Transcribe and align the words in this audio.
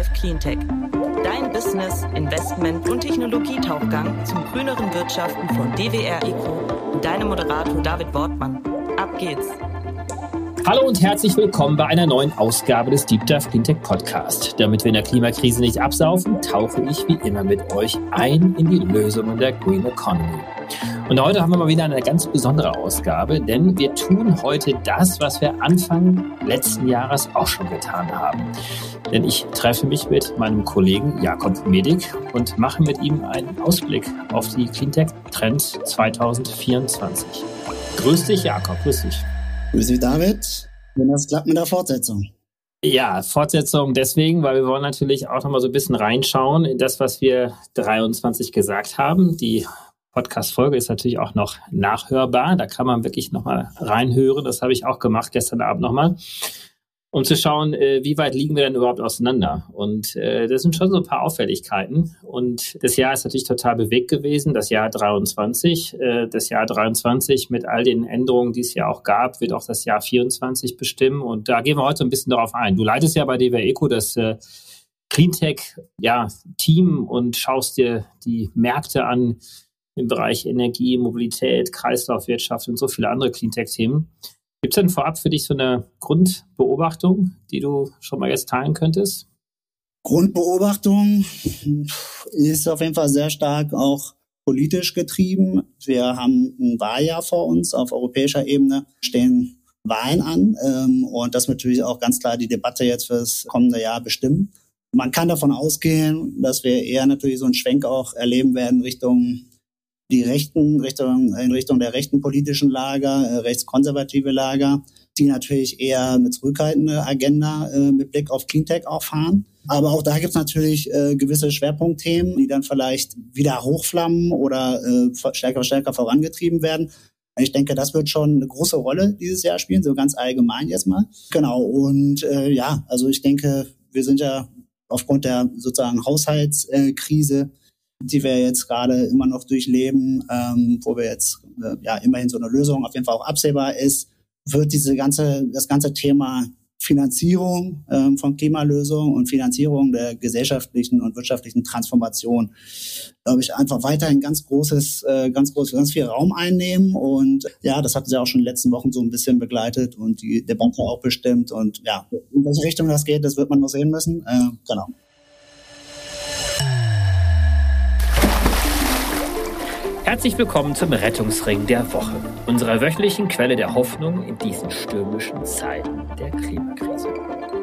Dive 0.00 0.12
Cleantech. 0.14 0.58
Dein 1.22 1.52
Business, 1.52 2.04
Investment 2.14 2.88
und 2.88 3.00
Technologietauchgang 3.00 4.24
zum 4.24 4.42
grüneren 4.46 4.92
Wirtschaften 4.94 5.46
von 5.54 5.74
DWR 5.74 6.22
Eco 6.22 6.92
und 6.92 7.04
deinem 7.04 7.28
Moderator 7.28 7.82
David 7.82 8.14
Wortmann. 8.14 8.62
Ab 8.96 9.18
geht's! 9.18 9.48
Hallo 10.66 10.86
und 10.86 11.00
herzlich 11.00 11.36
willkommen 11.38 11.76
bei 11.76 11.86
einer 11.86 12.06
neuen 12.06 12.32
Ausgabe 12.36 12.90
des 12.90 13.06
Deep 13.06 13.24
Dive 13.24 13.48
Cleantech 13.48 13.80
Podcast. 13.82 14.54
Damit 14.58 14.84
wir 14.84 14.90
in 14.90 14.94
der 14.94 15.02
Klimakrise 15.02 15.60
nicht 15.60 15.80
absaufen, 15.80 16.40
tauche 16.42 16.82
ich 16.82 17.08
wie 17.08 17.18
immer 17.26 17.42
mit 17.42 17.72
euch 17.72 17.96
ein 18.10 18.54
in 18.56 18.68
die 18.68 18.78
Lösungen 18.78 19.38
der 19.38 19.52
Green 19.52 19.86
Economy. 19.86 20.38
Und 21.08 21.18
heute 21.20 21.40
haben 21.40 21.50
wir 21.50 21.56
mal 21.56 21.66
wieder 21.66 21.84
eine 21.84 22.00
ganz 22.00 22.26
besondere 22.26 22.76
Ausgabe, 22.76 23.40
denn 23.40 23.76
wir 23.78 23.94
tun 23.94 24.40
heute 24.42 24.74
das, 24.84 25.18
was 25.18 25.40
wir 25.40 25.54
Anfang 25.60 26.36
letzten 26.46 26.86
Jahres 26.86 27.28
auch 27.34 27.46
schon 27.46 27.68
getan 27.70 28.12
haben. 28.12 28.42
Denn 29.10 29.24
ich 29.24 29.46
treffe 29.54 29.86
mich 29.86 30.10
mit 30.10 30.38
meinem 30.38 30.64
Kollegen 30.64 31.22
Jakob 31.22 31.66
Medik 31.66 32.14
und 32.34 32.58
mache 32.58 32.82
mit 32.82 33.02
ihm 33.02 33.24
einen 33.24 33.60
Ausblick 33.62 34.06
auf 34.32 34.54
die 34.54 34.66
Cleantech 34.66 35.08
Trends 35.30 35.80
2024. 35.84 37.44
Grüß 37.96 38.26
dich, 38.26 38.44
Jakob. 38.44 38.76
Grüß 38.84 39.02
dich. 39.02 39.24
Grüß 39.70 39.86
dich, 39.86 40.00
David. 40.00 40.68
Wenn 40.96 41.08
das 41.08 41.28
klappt 41.28 41.46
mit 41.46 41.56
der 41.56 41.64
Fortsetzung. 41.64 42.28
Ja, 42.82 43.22
Fortsetzung 43.22 43.94
deswegen, 43.94 44.42
weil 44.42 44.56
wir 44.56 44.66
wollen 44.66 44.82
natürlich 44.82 45.28
auch 45.28 45.44
noch 45.44 45.50
mal 45.50 45.60
so 45.60 45.68
ein 45.68 45.72
bisschen 45.72 45.94
reinschauen 45.94 46.64
in 46.64 46.76
das, 46.76 46.98
was 46.98 47.20
wir 47.20 47.52
23 47.74 48.50
gesagt 48.50 48.98
haben. 48.98 49.36
Die 49.36 49.66
Podcast-Folge 50.10 50.76
ist 50.76 50.88
natürlich 50.88 51.20
auch 51.20 51.36
noch 51.36 51.56
nachhörbar. 51.70 52.56
Da 52.56 52.66
kann 52.66 52.86
man 52.86 53.04
wirklich 53.04 53.30
nochmal 53.30 53.70
reinhören. 53.76 54.44
Das 54.44 54.60
habe 54.60 54.72
ich 54.72 54.86
auch 54.86 54.98
gemacht 54.98 55.30
gestern 55.30 55.60
Abend 55.60 55.82
nochmal, 55.82 56.16
um 57.12 57.24
zu 57.24 57.36
schauen, 57.36 57.74
äh, 57.74 58.00
wie 58.04 58.16
weit 58.18 58.34
liegen 58.34 58.54
wir 58.54 58.64
denn 58.64 58.76
überhaupt 58.76 59.00
auseinander. 59.00 59.66
Und 59.72 60.14
äh, 60.14 60.46
das 60.46 60.62
sind 60.62 60.76
schon 60.76 60.90
so 60.90 60.96
ein 60.96 61.02
paar 61.02 61.22
Auffälligkeiten. 61.22 62.16
Und 62.22 62.78
das 62.82 62.96
Jahr 62.96 63.12
ist 63.12 63.24
natürlich 63.24 63.48
total 63.48 63.74
bewegt 63.74 64.10
gewesen, 64.10 64.54
das 64.54 64.70
Jahr 64.70 64.90
23. 64.90 65.98
Äh, 65.98 66.28
das 66.28 66.48
Jahr 66.50 66.66
23 66.66 67.50
mit 67.50 67.66
all 67.66 67.82
den 67.82 68.04
Änderungen, 68.04 68.52
die 68.52 68.60
es 68.60 68.74
ja 68.74 68.88
auch 68.88 69.02
gab, 69.02 69.40
wird 69.40 69.52
auch 69.52 69.66
das 69.66 69.84
Jahr 69.84 70.00
24 70.00 70.76
bestimmen. 70.76 71.20
Und 71.20 71.48
da 71.48 71.62
gehen 71.62 71.78
wir 71.78 71.84
heute 71.84 72.04
ein 72.04 72.10
bisschen 72.10 72.30
darauf 72.30 72.54
ein. 72.54 72.76
Du 72.76 72.84
leitest 72.84 73.16
ja 73.16 73.24
bei 73.24 73.36
DW 73.36 73.56
Eco 73.56 73.88
das 73.88 74.16
äh, 74.16 74.36
Cleantech 75.08 75.76
ja, 75.98 76.28
und 77.08 77.36
schaust 77.36 77.76
dir 77.76 78.06
die 78.24 78.50
Märkte 78.54 79.04
an, 79.04 79.40
im 79.96 80.06
Bereich 80.06 80.46
Energie, 80.46 80.96
Mobilität, 80.96 81.72
Kreislaufwirtschaft 81.72 82.68
und 82.68 82.78
so 82.78 82.86
viele 82.86 83.08
andere 83.08 83.32
Cleantech-Themen. 83.32 84.08
Gibt 84.62 84.74
es 84.74 84.80
denn 84.80 84.90
vorab 84.90 85.18
für 85.18 85.30
dich 85.30 85.44
so 85.44 85.54
eine 85.54 85.90
Grundbeobachtung, 86.00 87.36
die 87.50 87.60
du 87.60 87.90
schon 88.00 88.18
mal 88.18 88.28
jetzt 88.28 88.48
teilen 88.48 88.74
könntest? 88.74 89.28
Grundbeobachtung 90.02 91.24
ist 92.32 92.68
auf 92.68 92.80
jeden 92.80 92.94
Fall 92.94 93.08
sehr 93.08 93.30
stark 93.30 93.72
auch 93.72 94.14
politisch 94.44 94.94
getrieben. 94.94 95.62
Wir 95.84 96.16
haben 96.16 96.56
ein 96.58 96.80
Wahljahr 96.80 97.22
vor 97.22 97.46
uns 97.46 97.72
auf 97.74 97.92
europäischer 97.92 98.46
Ebene, 98.46 98.86
stehen 99.00 99.62
Wahlen 99.84 100.20
an 100.20 100.56
ähm, 100.62 101.04
und 101.04 101.34
das 101.34 101.48
natürlich 101.48 101.82
auch 101.82 101.98
ganz 101.98 102.18
klar 102.18 102.36
die 102.36 102.48
Debatte 102.48 102.84
jetzt 102.84 103.06
für 103.06 103.14
das 103.14 103.44
kommende 103.46 103.80
Jahr 103.80 104.02
bestimmen. 104.02 104.52
Man 104.92 105.10
kann 105.10 105.28
davon 105.28 105.52
ausgehen, 105.52 106.42
dass 106.42 106.64
wir 106.64 106.82
eher 106.82 107.06
natürlich 107.06 107.38
so 107.38 107.44
einen 107.44 107.54
Schwenk 107.54 107.84
auch 107.84 108.12
erleben 108.14 108.54
werden 108.54 108.82
Richtung 108.82 109.46
die 110.10 110.22
Rechten, 110.22 110.80
Richtung, 110.80 111.34
in 111.36 111.52
Richtung 111.52 111.78
der 111.78 111.94
rechten 111.94 112.20
politischen 112.20 112.70
Lager, 112.70 113.24
äh, 113.26 113.36
rechtskonservative 113.38 114.30
Lager, 114.30 114.82
die 115.18 115.26
natürlich 115.26 115.80
eher 115.80 116.12
eine 116.12 116.30
zurückhaltende 116.30 117.06
Agenda 117.06 117.68
äh, 117.72 117.92
mit 117.92 118.10
Blick 118.10 118.30
auf 118.30 118.46
Cleantech 118.46 118.86
auch 118.86 119.02
fahren. 119.02 119.46
Aber 119.68 119.92
auch 119.92 120.02
da 120.02 120.18
gibt 120.18 120.30
es 120.30 120.34
natürlich 120.34 120.92
äh, 120.92 121.16
gewisse 121.16 121.50
Schwerpunktthemen, 121.50 122.36
die 122.36 122.46
dann 122.46 122.62
vielleicht 122.62 123.16
wieder 123.32 123.62
hochflammen 123.62 124.32
oder 124.32 124.80
äh, 124.82 125.10
stärker 125.32 125.62
stärker 125.62 125.92
vorangetrieben 125.92 126.62
werden. 126.62 126.90
Ich 127.38 127.52
denke, 127.52 127.74
das 127.74 127.94
wird 127.94 128.08
schon 128.08 128.36
eine 128.36 128.46
große 128.46 128.76
Rolle 128.76 129.16
dieses 129.20 129.42
Jahr 129.42 129.58
spielen, 129.58 129.82
so 129.82 129.94
ganz 129.94 130.16
allgemein 130.16 130.68
jetzt 130.68 130.86
mal. 130.86 131.04
Genau. 131.30 131.62
Und 131.62 132.22
äh, 132.24 132.50
ja, 132.50 132.84
also 132.88 133.08
ich 133.08 133.22
denke, 133.22 133.66
wir 133.92 134.04
sind 134.04 134.20
ja 134.20 134.48
aufgrund 134.88 135.24
der 135.24 135.48
sozusagen 135.56 136.04
Haushaltskrise 136.04 137.50
die 138.02 138.22
wir 138.22 138.38
jetzt 138.38 138.66
gerade 138.66 139.04
immer 139.04 139.26
noch 139.26 139.44
durchleben, 139.44 140.24
ähm, 140.30 140.80
wo 140.82 140.96
wir 140.96 141.04
jetzt 141.04 141.40
äh, 141.62 141.76
ja 141.82 141.96
immerhin 141.98 142.28
so 142.28 142.38
eine 142.38 142.48
Lösung 142.48 142.84
auf 142.84 142.94
jeden 142.94 143.04
Fall 143.04 143.14
auch 143.14 143.26
absehbar 143.26 143.76
ist, 143.76 144.08
wird 144.46 144.72
diese 144.72 144.96
ganze 144.96 145.46
das 145.52 145.68
ganze 145.68 145.92
Thema 145.92 146.46
Finanzierung 146.82 147.84
ähm, 147.90 148.16
von 148.16 148.38
Klimalösungen 148.38 149.14
und 149.14 149.28
Finanzierung 149.28 149.92
der 149.92 150.14
gesellschaftlichen 150.14 151.02
und 151.02 151.14
wirtschaftlichen 151.14 151.62
Transformation, 151.62 152.54
glaube 153.22 153.42
ich, 153.42 153.54
einfach 153.54 153.82
weiterhin 153.82 154.20
ganz 154.20 154.46
großes, 154.46 155.02
äh, 155.02 155.30
ganz 155.30 155.52
groß, 155.52 155.72
ganz 155.72 155.92
viel 155.92 156.04
Raum 156.04 156.32
einnehmen. 156.32 156.94
Und 156.94 157.44
ja, 157.60 157.82
das 157.82 157.94
hat 157.94 158.06
sie 158.08 158.18
auch 158.18 158.26
schon 158.26 158.40
in 158.40 158.44
den 158.44 158.52
letzten 158.52 158.70
Wochen 158.70 158.92
so 158.92 159.02
ein 159.02 159.10
bisschen 159.10 159.38
begleitet 159.38 159.96
und 159.96 160.22
die 160.22 160.44
Debatte 160.44 160.80
auch 160.80 161.00
bestimmt. 161.00 161.52
Und 161.52 161.82
ja, 161.84 162.06
in 162.32 162.44
welche 162.46 162.64
Richtung 162.64 162.88
das 162.88 163.04
geht, 163.04 163.24
das 163.24 163.36
wird 163.36 163.50
man 163.50 163.60
noch 163.60 163.68
sehen 163.68 163.90
müssen. 163.90 164.24
Äh, 164.26 164.48
genau. 164.66 164.88
Herzlich 170.10 170.36
willkommen 170.36 170.74
zum 170.74 170.92
Rettungsring 170.92 171.68
der 171.68 171.92
Woche, 171.92 172.16
unserer 172.46 172.80
wöchentlichen 172.80 173.28
Quelle 173.28 173.54
der 173.54 173.76
Hoffnung 173.76 174.24
in 174.24 174.36
diesen 174.36 174.68
stürmischen 174.68 175.44
Zeiten 175.44 176.02
der 176.18 176.32
Klimakrise. 176.32 176.89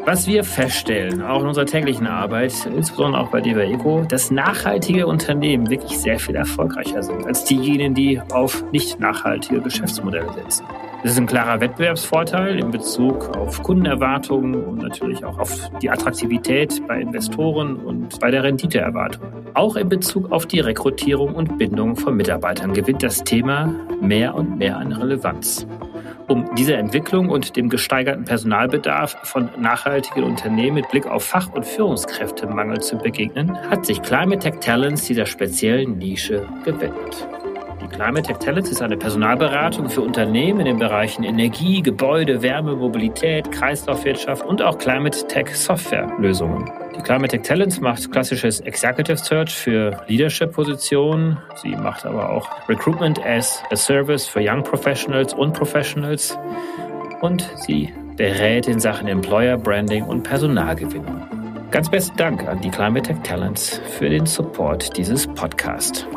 Was 0.07 0.25
wir 0.25 0.45
feststellen, 0.45 1.22
auch 1.22 1.41
in 1.41 1.47
unserer 1.47 1.66
täglichen 1.66 2.07
Arbeit, 2.07 2.53
insbesondere 2.73 3.22
auch 3.22 3.28
bei 3.28 3.41
DEWA 3.41 3.63
Eco, 3.63 4.06
dass 4.07 4.31
nachhaltige 4.31 5.06
Unternehmen 5.06 5.69
wirklich 5.69 6.00
sehr 6.00 6.18
viel 6.18 6.35
erfolgreicher 6.35 7.03
sind 7.03 7.25
als 7.25 7.44
diejenigen, 7.44 7.94
die 7.94 8.22
auf 8.31 8.63
nicht 8.72 9.01
nachhaltige 9.01 9.59
Geschäftsmodelle 9.59 10.31
setzen. 10.31 10.66
Das 11.03 11.12
ist 11.12 11.17
ein 11.17 11.25
klarer 11.25 11.59
Wettbewerbsvorteil 11.59 12.57
in 12.57 12.72
Bezug 12.72 13.35
auf 13.35 13.62
Kundenerwartungen 13.63 14.63
und 14.63 14.78
natürlich 14.78 15.25
auch 15.25 15.40
auf 15.40 15.69
die 15.81 15.90
Attraktivität 15.90 16.81
bei 16.88 17.01
Investoren 17.01 17.75
und 17.75 18.17
bei 18.22 18.31
der 18.31 18.44
Renditeerwartung. 18.44 19.25
Auch 19.56 19.75
in 19.75 19.90
Bezug 19.90 20.31
auf 20.31 20.46
die 20.46 20.62
Rekrutierung 20.62 21.35
und 21.35 21.57
Bindung 21.57 21.97
von 21.97 22.16
Mitarbeitern 22.16 22.72
gewinnt 22.72 23.03
das 23.03 23.25
Thema 23.25 23.75
mehr 24.00 24.35
und 24.35 24.57
mehr 24.57 24.78
an 24.78 24.94
Relevanz. 24.94 25.67
Um 26.28 26.54
dieser 26.56 26.78
Entwicklung 26.78 27.30
und 27.30 27.56
dem 27.56 27.70
gesteigerten 27.70 28.26
Personalbedarf 28.26 29.16
von 29.24 29.50
nachhaltigen 29.58 30.24
Unternehmen 30.24 30.76
mit 30.76 30.90
Blick 30.90 31.06
auf 31.06 31.24
Fach- 31.24 31.54
und 31.54 31.66
Führungskräftemangel 31.66 32.82
zu 32.82 32.98
begegnen, 32.98 33.58
hat 33.70 33.86
sich 33.86 34.02
Climate 34.02 34.40
Tech 34.40 34.60
Talents 34.60 35.06
dieser 35.06 35.26
speziellen 35.26 35.98
Nische 35.98 36.46
gewidmet. 36.66 37.28
Die 37.82 37.88
Climate 37.88 38.24
Tech 38.24 38.38
Talents 38.38 38.72
ist 38.72 38.82
eine 38.82 38.98
Personalberatung 38.98 39.90
für 39.90 40.02
Unternehmen 40.02 40.62
in 40.62 40.66
den 40.66 40.78
Bereichen 40.80 41.24
Energie, 41.24 41.82
Gebäude, 41.82 42.42
Wärme, 42.42 42.76
Mobilität, 42.76 43.52
Kreislaufwirtschaft 43.52 44.44
und 44.44 44.62
auch 44.62 44.78
Climate 44.78 45.28
Tech 45.28 45.56
Softwarelösungen. 45.56 46.72
Die 46.98 47.02
Climate 47.04 47.38
Tech 47.38 47.44
Talents 47.44 47.80
macht 47.80 48.12
klassisches 48.12 48.62
Executive 48.62 49.18
Search 49.18 49.56
für 49.56 50.02
Leadership-Positionen. 50.08 51.38
Sie 51.62 51.76
macht 51.76 52.06
aber 52.06 52.30
auch 52.30 52.50
Recruitment 52.68 53.24
as 53.24 53.62
a 53.72 53.76
Service 53.76 54.28
für 54.28 54.40
Young 54.42 54.64
Professionals 54.64 55.34
und 55.34 55.54
Professionals. 55.54 56.38
Und 57.22 57.48
sie 57.66 57.94
berät 58.16 58.68
in 58.68 58.80
Sachen 58.80 59.08
Employer 59.08 59.58
Branding 59.58 60.04
und 60.04 60.24
Personalgewinnung. 60.24 61.22
Ganz 61.70 61.90
besten 61.90 62.18
Dank 62.18 62.48
an 62.48 62.59
die 62.62 62.72
Climate 62.72 63.14
Tech 63.14 63.18
Talents 63.24 63.80
für 63.98 64.09
den 64.09 64.26
Support 64.26 64.98
dieses 64.98 65.28
Podcasts. 65.28 66.08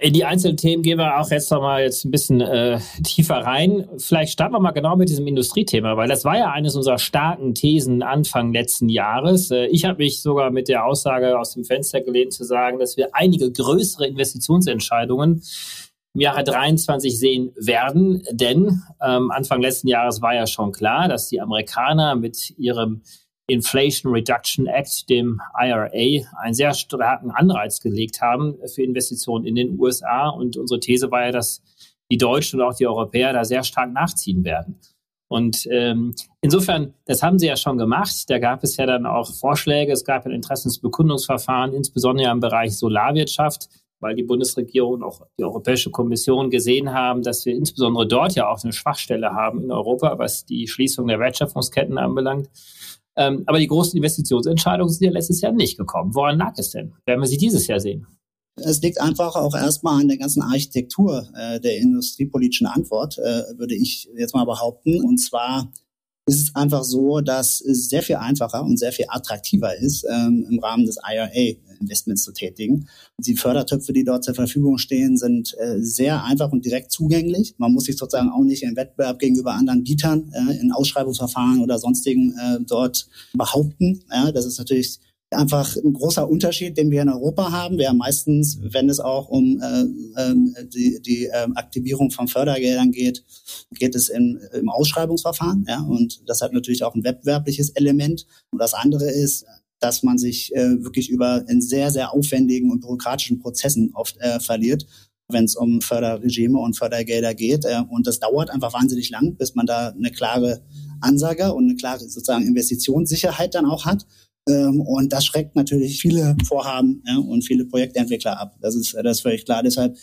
In 0.00 0.12
die 0.12 0.24
einzelnen 0.24 0.56
Themen 0.56 0.82
gehen 0.84 0.98
wir 0.98 1.18
auch 1.18 1.30
jetzt 1.30 1.50
nochmal 1.50 1.82
jetzt 1.82 2.04
ein 2.04 2.12
bisschen 2.12 2.40
äh, 2.40 2.78
tiefer 3.04 3.38
rein. 3.38 3.88
Vielleicht 3.98 4.32
starten 4.32 4.54
wir 4.54 4.60
mal 4.60 4.70
genau 4.70 4.96
mit 4.96 5.08
diesem 5.08 5.26
Industriethema, 5.26 5.96
weil 5.96 6.08
das 6.08 6.24
war 6.24 6.38
ja 6.38 6.52
eines 6.52 6.76
unserer 6.76 6.98
starken 6.98 7.54
Thesen 7.54 8.02
Anfang 8.02 8.52
letzten 8.52 8.88
Jahres. 8.88 9.50
Äh, 9.50 9.66
ich 9.66 9.84
habe 9.84 9.98
mich 9.98 10.22
sogar 10.22 10.50
mit 10.50 10.68
der 10.68 10.84
Aussage 10.84 11.38
aus 11.38 11.54
dem 11.54 11.64
Fenster 11.64 12.00
gelehnt 12.00 12.32
zu 12.32 12.44
sagen, 12.44 12.78
dass 12.78 12.96
wir 12.96 13.08
einige 13.12 13.50
größere 13.50 14.06
Investitionsentscheidungen 14.06 15.42
im 16.14 16.20
Jahre 16.20 16.44
23 16.44 17.18
sehen 17.18 17.52
werden, 17.56 18.22
denn 18.30 18.82
ähm, 19.04 19.30
Anfang 19.30 19.60
letzten 19.60 19.88
Jahres 19.88 20.22
war 20.22 20.34
ja 20.34 20.46
schon 20.46 20.72
klar, 20.72 21.08
dass 21.08 21.28
die 21.28 21.40
Amerikaner 21.40 22.14
mit 22.14 22.54
ihrem 22.56 23.02
Inflation 23.48 24.12
Reduction 24.12 24.66
Act, 24.66 25.08
dem 25.08 25.40
IRA, 25.58 25.88
einen 26.40 26.54
sehr 26.54 26.74
starken 26.74 27.30
Anreiz 27.30 27.80
gelegt 27.80 28.20
haben 28.20 28.56
für 28.72 28.82
Investitionen 28.82 29.46
in 29.46 29.54
den 29.54 29.80
USA. 29.80 30.28
Und 30.28 30.56
unsere 30.56 30.80
These 30.80 31.10
war 31.10 31.26
ja, 31.26 31.32
dass 31.32 31.62
die 32.10 32.18
Deutschen 32.18 32.60
und 32.60 32.66
auch 32.66 32.74
die 32.74 32.86
Europäer 32.86 33.32
da 33.32 33.44
sehr 33.44 33.64
stark 33.64 33.92
nachziehen 33.92 34.44
werden. 34.44 34.78
Und 35.28 35.66
ähm, 35.70 36.14
insofern, 36.40 36.94
das 37.04 37.22
haben 37.22 37.38
sie 37.38 37.46
ja 37.46 37.56
schon 37.56 37.76
gemacht. 37.76 38.24
Da 38.28 38.38
gab 38.38 38.64
es 38.64 38.76
ja 38.76 38.86
dann 38.86 39.06
auch 39.06 39.32
Vorschläge. 39.34 39.92
Es 39.92 40.04
gab 40.04 40.24
ein 40.26 40.32
Interessensbekundungsverfahren, 40.32 41.74
insbesondere 41.74 42.30
im 42.30 42.40
Bereich 42.40 42.76
Solarwirtschaft. 42.76 43.68
weil 44.00 44.14
die 44.14 44.22
Bundesregierung 44.22 44.94
und 44.94 45.02
auch 45.02 45.22
die 45.38 45.42
Europäische 45.42 45.90
Kommission 45.90 46.50
gesehen 46.50 46.94
haben, 46.94 47.22
dass 47.22 47.44
wir 47.44 47.54
insbesondere 47.54 48.06
dort 48.06 48.36
ja 48.36 48.48
auch 48.48 48.62
eine 48.62 48.72
Schwachstelle 48.72 49.32
haben 49.32 49.60
in 49.60 49.72
Europa, 49.72 50.18
was 50.18 50.44
die 50.46 50.68
Schließung 50.68 51.08
der 51.08 51.18
Wertschöpfungsketten 51.18 51.98
anbelangt. 51.98 52.48
Ähm, 53.18 53.42
aber 53.46 53.58
die 53.58 53.66
großen 53.66 53.96
Investitionsentscheidungen 53.96 54.92
sind 54.92 55.06
ja 55.06 55.10
letztes 55.10 55.40
Jahr 55.40 55.52
nicht 55.52 55.76
gekommen. 55.76 56.14
Woran 56.14 56.38
lag 56.38 56.54
es 56.56 56.70
denn? 56.70 56.94
Werden 57.04 57.20
wir 57.20 57.26
sie 57.26 57.36
dieses 57.36 57.66
Jahr 57.66 57.80
sehen? 57.80 58.06
Es 58.54 58.80
liegt 58.80 59.00
einfach 59.00 59.34
auch 59.34 59.54
erstmal 59.54 60.00
an 60.00 60.08
der 60.08 60.18
ganzen 60.18 60.42
Architektur 60.42 61.28
äh, 61.34 61.60
der 61.60 61.78
industriepolitischen 61.78 62.66
Antwort, 62.66 63.18
äh, 63.18 63.42
würde 63.56 63.74
ich 63.74 64.08
jetzt 64.16 64.34
mal 64.34 64.44
behaupten. 64.44 65.04
Und 65.04 65.18
zwar 65.18 65.72
ist 66.28 66.40
es 66.42 66.54
einfach 66.54 66.84
so, 66.84 67.20
dass 67.20 67.60
es 67.60 67.88
sehr 67.88 68.02
viel 68.02 68.16
einfacher 68.16 68.62
und 68.62 68.78
sehr 68.78 68.92
viel 68.92 69.06
attraktiver 69.08 69.76
ist, 69.76 70.04
ähm, 70.08 70.46
im 70.50 70.58
Rahmen 70.58 70.86
des 70.86 70.96
IRA 70.96 71.56
Investments 71.80 72.22
zu 72.22 72.32
tätigen. 72.32 72.88
Die 73.18 73.36
Fördertöpfe, 73.36 73.92
die 73.92 74.04
dort 74.04 74.24
zur 74.24 74.34
Verfügung 74.34 74.78
stehen, 74.78 75.16
sind 75.16 75.54
äh, 75.58 75.78
sehr 75.80 76.24
einfach 76.24 76.50
und 76.52 76.64
direkt 76.64 76.92
zugänglich. 76.92 77.54
Man 77.58 77.72
muss 77.72 77.84
sich 77.84 77.96
sozusagen 77.96 78.30
auch 78.30 78.42
nicht 78.42 78.62
im 78.62 78.76
Wettbewerb 78.76 79.18
gegenüber 79.18 79.52
anderen 79.52 79.84
Bietern 79.84 80.32
äh, 80.32 80.60
in 80.60 80.72
Ausschreibungsverfahren 80.72 81.60
oder 81.62 81.78
sonstigen 81.78 82.34
äh, 82.38 82.58
dort 82.66 83.08
behaupten. 83.32 84.02
Ja, 84.10 84.32
das 84.32 84.44
ist 84.44 84.58
natürlich 84.58 84.98
einfach 85.30 85.76
ein 85.76 85.92
großer 85.92 86.28
Unterschied, 86.28 86.78
den 86.78 86.90
wir 86.90 87.02
in 87.02 87.08
Europa 87.08 87.52
haben. 87.52 87.78
Wir 87.78 87.88
haben 87.88 87.98
meistens, 87.98 88.58
wenn 88.62 88.88
es 88.88 88.98
auch 88.98 89.28
um 89.28 89.60
äh, 89.60 89.82
äh, 90.20 90.34
die, 90.66 91.00
die 91.02 91.26
äh, 91.26 91.48
Aktivierung 91.54 92.10
von 92.10 92.28
Fördergeldern 92.28 92.92
geht, 92.92 93.24
geht 93.72 93.94
es 93.94 94.08
in, 94.08 94.40
im 94.54 94.68
Ausschreibungsverfahren. 94.68 95.66
Ja, 95.68 95.82
und 95.82 96.28
das 96.28 96.40
hat 96.40 96.52
natürlich 96.52 96.82
auch 96.84 96.94
ein 96.94 97.04
wettbewerbliches 97.04 97.70
Element. 97.70 98.26
Und 98.50 98.60
das 98.60 98.74
andere 98.74 99.10
ist, 99.10 99.44
dass 99.80 100.02
man 100.02 100.18
sich 100.18 100.54
äh, 100.56 100.82
wirklich 100.82 101.10
über 101.10 101.44
in 101.48 101.60
sehr, 101.60 101.90
sehr 101.90 102.12
aufwendigen 102.12 102.70
und 102.70 102.80
bürokratischen 102.80 103.38
Prozessen 103.38 103.90
oft 103.94 104.16
äh, 104.18 104.40
verliert 104.40 104.86
wenn 105.30 105.44
es 105.44 105.56
um 105.56 105.80
Förderregime 105.80 106.58
und 106.58 106.76
Fördergelder 106.76 107.34
geht. 107.34 107.64
Äh, 107.64 107.82
und 107.90 108.06
das 108.06 108.18
dauert 108.18 108.50
einfach 108.50 108.72
wahnsinnig 108.72 109.10
lang, 109.10 109.36
bis 109.36 109.54
man 109.54 109.66
da 109.66 109.88
eine 109.88 110.10
klare 110.10 110.62
Ansage 111.00 111.52
und 111.52 111.64
eine 111.64 111.76
klare 111.76 112.00
sozusagen 112.00 112.46
Investitionssicherheit 112.46 113.54
dann 113.54 113.66
auch 113.66 113.84
hat. 113.84 114.06
Ähm, 114.48 114.80
und 114.80 115.12
das 115.12 115.26
schreckt 115.26 115.54
natürlich 115.56 116.00
viele 116.00 116.36
Vorhaben 116.46 117.02
ja, 117.06 117.18
und 117.18 117.42
viele 117.42 117.64
Projektentwickler 117.64 118.40
ab. 118.40 118.56
Das 118.60 118.74
ist, 118.74 118.94
das 118.94 119.18
ist 119.18 119.20
völlig 119.20 119.44
klar. 119.44 119.62
Deshalb 119.62 119.96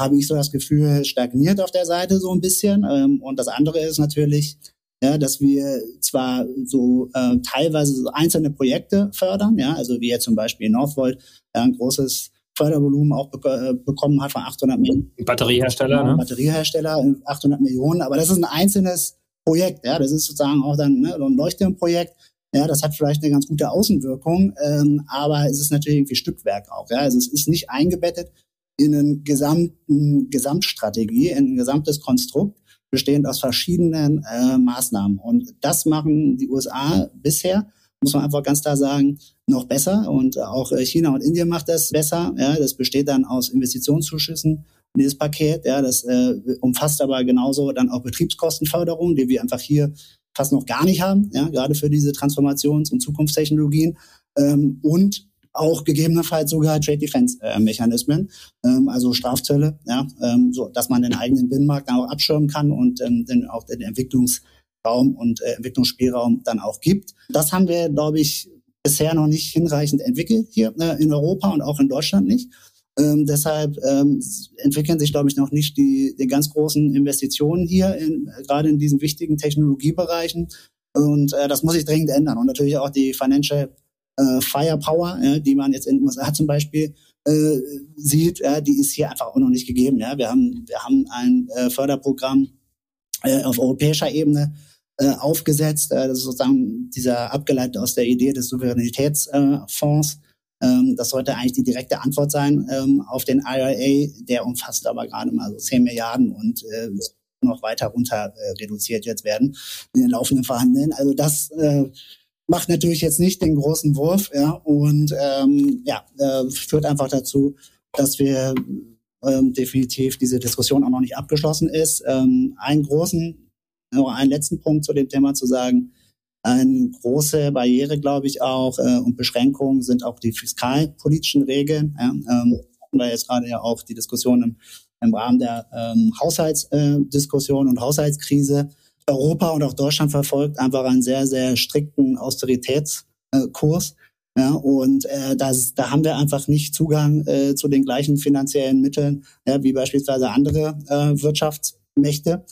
habe 0.00 0.16
ich 0.16 0.26
so 0.26 0.34
das 0.34 0.50
Gefühl, 0.50 1.04
stagniert 1.04 1.60
auf 1.60 1.70
der 1.70 1.84
Seite 1.84 2.18
so 2.18 2.32
ein 2.32 2.40
bisschen. 2.40 2.84
Ähm, 2.90 3.22
und 3.22 3.38
das 3.38 3.48
andere 3.48 3.80
ist 3.80 3.98
natürlich, 3.98 4.56
ja, 5.02 5.18
dass 5.18 5.40
wir 5.40 5.80
zwar 6.00 6.46
so 6.64 7.10
äh, 7.14 7.36
teilweise 7.46 7.94
so 7.94 8.10
einzelne 8.12 8.50
Projekte 8.50 9.10
fördern, 9.14 9.58
ja, 9.58 9.74
also 9.74 10.00
wie 10.00 10.08
jetzt 10.08 10.24
zum 10.24 10.34
Beispiel 10.34 10.70
Northvolt 10.70 11.18
ja, 11.54 11.62
ein 11.62 11.76
großes 11.76 12.30
Fördervolumen 12.56 13.12
auch 13.12 13.30
be 13.30 13.70
äh, 13.70 13.74
bekommen 13.74 14.22
hat 14.22 14.32
von 14.32 14.42
800 14.42 14.78
Millionen. 14.78 15.12
Batteriehersteller, 15.24 16.04
ne? 16.04 16.16
Batteriehersteller, 16.16 17.14
800 17.24 17.60
Millionen, 17.60 18.02
aber 18.02 18.16
das 18.16 18.30
ist 18.30 18.36
ein 18.36 18.44
einzelnes 18.44 19.16
Projekt, 19.44 19.86
ja, 19.86 19.98
das 19.98 20.12
ist 20.12 20.26
sozusagen 20.26 20.62
auch 20.62 20.76
dann 20.76 21.00
ne, 21.00 21.14
ein 21.14 21.36
Leuchtturmprojekt 21.36 22.14
ja, 22.54 22.66
das 22.66 22.82
hat 22.82 22.94
vielleicht 22.94 23.22
eine 23.22 23.32
ganz 23.32 23.46
gute 23.46 23.70
Außenwirkung, 23.70 24.54
ähm, 24.64 25.04
aber 25.08 25.46
es 25.46 25.60
ist 25.60 25.70
natürlich 25.70 25.98
irgendwie 25.98 26.16
Stückwerk 26.16 26.70
auch. 26.70 26.90
Ja? 26.90 26.98
Also 26.98 27.18
es 27.18 27.28
ist 27.28 27.48
nicht 27.48 27.70
eingebettet 27.70 28.32
in 28.76 28.94
einen 28.94 29.24
gesamten 29.24 30.30
Gesamtstrategie, 30.30 31.28
in 31.30 31.52
ein 31.52 31.56
gesamtes 31.56 32.00
Konstrukt, 32.00 32.58
bestehend 32.90 33.26
aus 33.26 33.38
verschiedenen 33.38 34.24
äh, 34.24 34.58
Maßnahmen. 34.58 35.18
Und 35.18 35.54
das 35.60 35.86
machen 35.86 36.38
die 36.38 36.48
USA 36.48 37.08
bisher, 37.14 37.68
muss 38.02 38.14
man 38.14 38.24
einfach 38.24 38.42
ganz 38.42 38.62
klar 38.62 38.76
sagen, 38.76 39.18
noch 39.46 39.66
besser. 39.66 40.10
Und 40.10 40.38
auch 40.38 40.72
China 40.78 41.14
und 41.14 41.22
Indien 41.22 41.48
macht 41.48 41.68
das 41.68 41.90
besser. 41.90 42.34
Ja, 42.36 42.56
das 42.56 42.74
besteht 42.74 43.08
dann 43.08 43.24
aus 43.24 43.50
Investitionszuschüssen 43.50 44.64
dieses 44.96 45.16
Paket. 45.16 45.64
Ja, 45.66 45.82
das 45.82 46.02
äh, 46.04 46.34
umfasst 46.60 47.00
aber 47.00 47.22
genauso 47.24 47.70
dann 47.72 47.90
auch 47.90 48.02
Betriebskostenförderung, 48.02 49.14
die 49.14 49.28
wir 49.28 49.40
einfach 49.42 49.60
hier 49.60 49.92
fast 50.34 50.52
noch 50.52 50.66
gar 50.66 50.84
nicht 50.84 51.00
haben, 51.00 51.30
ja, 51.32 51.48
gerade 51.48 51.74
für 51.74 51.90
diese 51.90 52.12
Transformations- 52.12 52.92
und 52.92 53.00
Zukunftstechnologien. 53.00 53.98
Ähm, 54.36 54.78
und 54.82 55.30
auch 55.52 55.84
gegebenenfalls 55.84 56.50
sogar 56.50 56.80
Trade 56.80 56.98
Defense 56.98 57.38
äh, 57.42 57.58
Mechanismen, 57.58 58.30
ähm, 58.64 58.88
also 58.88 59.12
Strafzölle, 59.12 59.78
ja, 59.86 60.06
ähm, 60.22 60.52
so 60.52 60.68
dass 60.68 60.88
man 60.88 61.02
den 61.02 61.14
eigenen 61.14 61.48
Binnenmarkt 61.48 61.88
dann 61.88 61.96
auch 61.96 62.08
abschirmen 62.08 62.48
kann 62.48 62.70
und 62.70 63.00
ähm, 63.00 63.24
den, 63.26 63.46
auch 63.46 63.64
den 63.64 63.80
Entwicklungsraum 63.80 65.14
und 65.16 65.40
äh, 65.42 65.54
Entwicklungsspielraum 65.54 66.42
dann 66.44 66.60
auch 66.60 66.80
gibt. 66.80 67.14
Das 67.28 67.52
haben 67.52 67.68
wir, 67.68 67.88
glaube 67.88 68.20
ich, 68.20 68.48
bisher 68.82 69.14
noch 69.14 69.26
nicht 69.26 69.52
hinreichend 69.52 70.00
entwickelt 70.02 70.48
hier 70.50 70.72
äh, 70.78 71.02
in 71.02 71.12
Europa 71.12 71.50
und 71.50 71.62
auch 71.62 71.80
in 71.80 71.88
Deutschland 71.88 72.26
nicht. 72.26 72.50
Ähm, 73.00 73.24
deshalb 73.24 73.78
ähm, 73.84 74.22
entwickeln 74.56 74.98
sich, 74.98 75.12
glaube 75.12 75.28
ich, 75.28 75.36
noch 75.36 75.50
nicht 75.50 75.76
die, 75.76 76.14
die 76.18 76.26
ganz 76.26 76.50
großen 76.50 76.94
Investitionen 76.94 77.66
hier, 77.66 77.94
in, 77.96 78.30
gerade 78.46 78.68
in 78.68 78.78
diesen 78.78 79.00
wichtigen 79.00 79.38
Technologiebereichen. 79.38 80.48
Und 80.92 81.32
äh, 81.32 81.48
das 81.48 81.62
muss 81.62 81.74
sich 81.74 81.84
dringend 81.84 82.10
ändern. 82.10 82.36
Und 82.36 82.46
natürlich 82.46 82.76
auch 82.76 82.90
die 82.90 83.14
Financial 83.14 83.74
äh, 84.16 84.40
Firepower, 84.40 85.18
ja, 85.22 85.38
die 85.38 85.54
man 85.54 85.72
jetzt 85.72 85.86
in 85.86 85.96
den 85.96 86.04
USA 86.04 86.32
zum 86.32 86.46
Beispiel 86.46 86.94
äh, 87.26 87.58
sieht, 87.96 88.40
ja, 88.40 88.60
die 88.60 88.78
ist 88.78 88.92
hier 88.92 89.10
einfach 89.10 89.26
auch 89.26 89.36
noch 89.36 89.48
nicht 89.48 89.66
gegeben. 89.66 89.98
Ja. 89.98 90.16
Wir 90.18 90.28
haben, 90.28 90.64
wir 90.66 90.78
haben 90.78 91.06
ein 91.10 91.48
äh, 91.56 91.70
Förderprogramm 91.70 92.48
äh, 93.22 93.42
auf 93.44 93.58
europäischer 93.58 94.10
Ebene 94.10 94.54
äh, 94.98 95.10
aufgesetzt. 95.10 95.92
Äh, 95.92 96.08
das 96.08 96.18
ist 96.18 96.24
sozusagen 96.24 96.90
dieser 96.90 97.32
abgeleitet 97.32 97.78
aus 97.78 97.94
der 97.94 98.06
Idee 98.06 98.32
des 98.32 98.48
Souveränitätsfonds. 98.48 100.14
Äh, 100.14 100.29
ähm, 100.62 100.94
das 100.96 101.10
sollte 101.10 101.34
eigentlich 101.34 101.52
die 101.52 101.62
direkte 101.62 102.00
Antwort 102.00 102.30
sein 102.30 102.68
ähm, 102.70 103.02
auf 103.08 103.24
den 103.24 103.40
IRA. 103.40 104.10
Der 104.28 104.44
umfasst 104.44 104.86
aber 104.86 105.06
gerade 105.06 105.32
mal 105.32 105.50
so 105.50 105.56
10 105.56 105.82
Milliarden 105.82 106.32
und 106.32 106.62
äh, 106.64 106.90
noch 107.42 107.62
weiter 107.62 107.86
runter 107.88 108.34
äh, 108.36 108.62
reduziert 108.62 109.06
jetzt 109.06 109.24
werden 109.24 109.56
in 109.94 110.02
den 110.02 110.10
laufenden 110.10 110.44
Verhandlungen. 110.44 110.92
Also 110.92 111.14
das 111.14 111.50
äh, 111.52 111.84
macht 112.46 112.68
natürlich 112.68 113.00
jetzt 113.00 113.20
nicht 113.20 113.40
den 113.42 113.54
großen 113.54 113.96
Wurf 113.96 114.30
ja, 114.34 114.50
und 114.50 115.14
ähm, 115.18 115.82
ja, 115.86 116.04
äh, 116.18 116.50
führt 116.50 116.84
einfach 116.84 117.08
dazu, 117.08 117.54
dass 117.92 118.18
wir 118.18 118.54
ähm, 119.24 119.52
definitiv 119.52 120.18
diese 120.18 120.38
Diskussion 120.38 120.84
auch 120.84 120.90
noch 120.90 121.00
nicht 121.00 121.16
abgeschlossen 121.16 121.68
ist. 121.68 122.02
Ähm, 122.06 122.56
einen 122.58 122.82
großen, 122.82 123.50
noch 123.94 124.12
einen 124.12 124.30
letzten 124.30 124.60
Punkt 124.60 124.84
zu 124.84 124.92
dem 124.92 125.08
Thema 125.08 125.34
zu 125.34 125.46
sagen, 125.46 125.92
eine 126.42 126.90
große 127.02 127.52
Barriere, 127.52 127.98
glaube 127.98 128.26
ich, 128.26 128.40
auch 128.40 128.78
äh, 128.78 128.98
und 128.98 129.16
Beschränkungen 129.16 129.82
sind 129.82 130.04
auch 130.04 130.18
die 130.18 130.32
fiskalpolitischen 130.32 131.42
Regeln. 131.42 131.96
Ja, 131.98 132.10
ähm, 132.10 132.60
wir 132.92 133.08
jetzt 133.08 133.28
gerade 133.28 133.48
ja 133.48 133.60
auch 133.60 133.82
die 133.82 133.94
Diskussion 133.94 134.42
im, 134.42 134.56
im 135.02 135.14
Rahmen 135.14 135.38
der 135.38 135.66
ähm, 135.72 136.12
Haushaltsdiskussion 136.20 137.66
äh, 137.66 137.70
und 137.70 137.80
Haushaltskrise. 137.80 138.68
Europa 139.06 139.50
und 139.50 139.62
auch 139.62 139.72
Deutschland 139.72 140.10
verfolgt 140.10 140.58
einfach 140.58 140.84
einen 140.84 141.02
sehr, 141.02 141.26
sehr 141.26 141.56
strikten 141.56 142.16
Austeritätskurs. 142.16 143.96
Ja, 144.38 144.52
und 144.52 145.04
äh, 145.06 145.36
das, 145.36 145.74
da 145.74 145.90
haben 145.90 146.04
wir 146.04 146.16
einfach 146.16 146.46
nicht 146.46 146.74
Zugang 146.74 147.26
äh, 147.26 147.54
zu 147.56 147.66
den 147.68 147.84
gleichen 147.84 148.16
finanziellen 148.16 148.80
Mitteln 148.80 149.24
ja, 149.46 149.62
wie 149.62 149.72
beispielsweise 149.72 150.30
andere 150.30 150.78
äh, 150.86 151.20
Wirtschaftsmächte. 151.20 152.44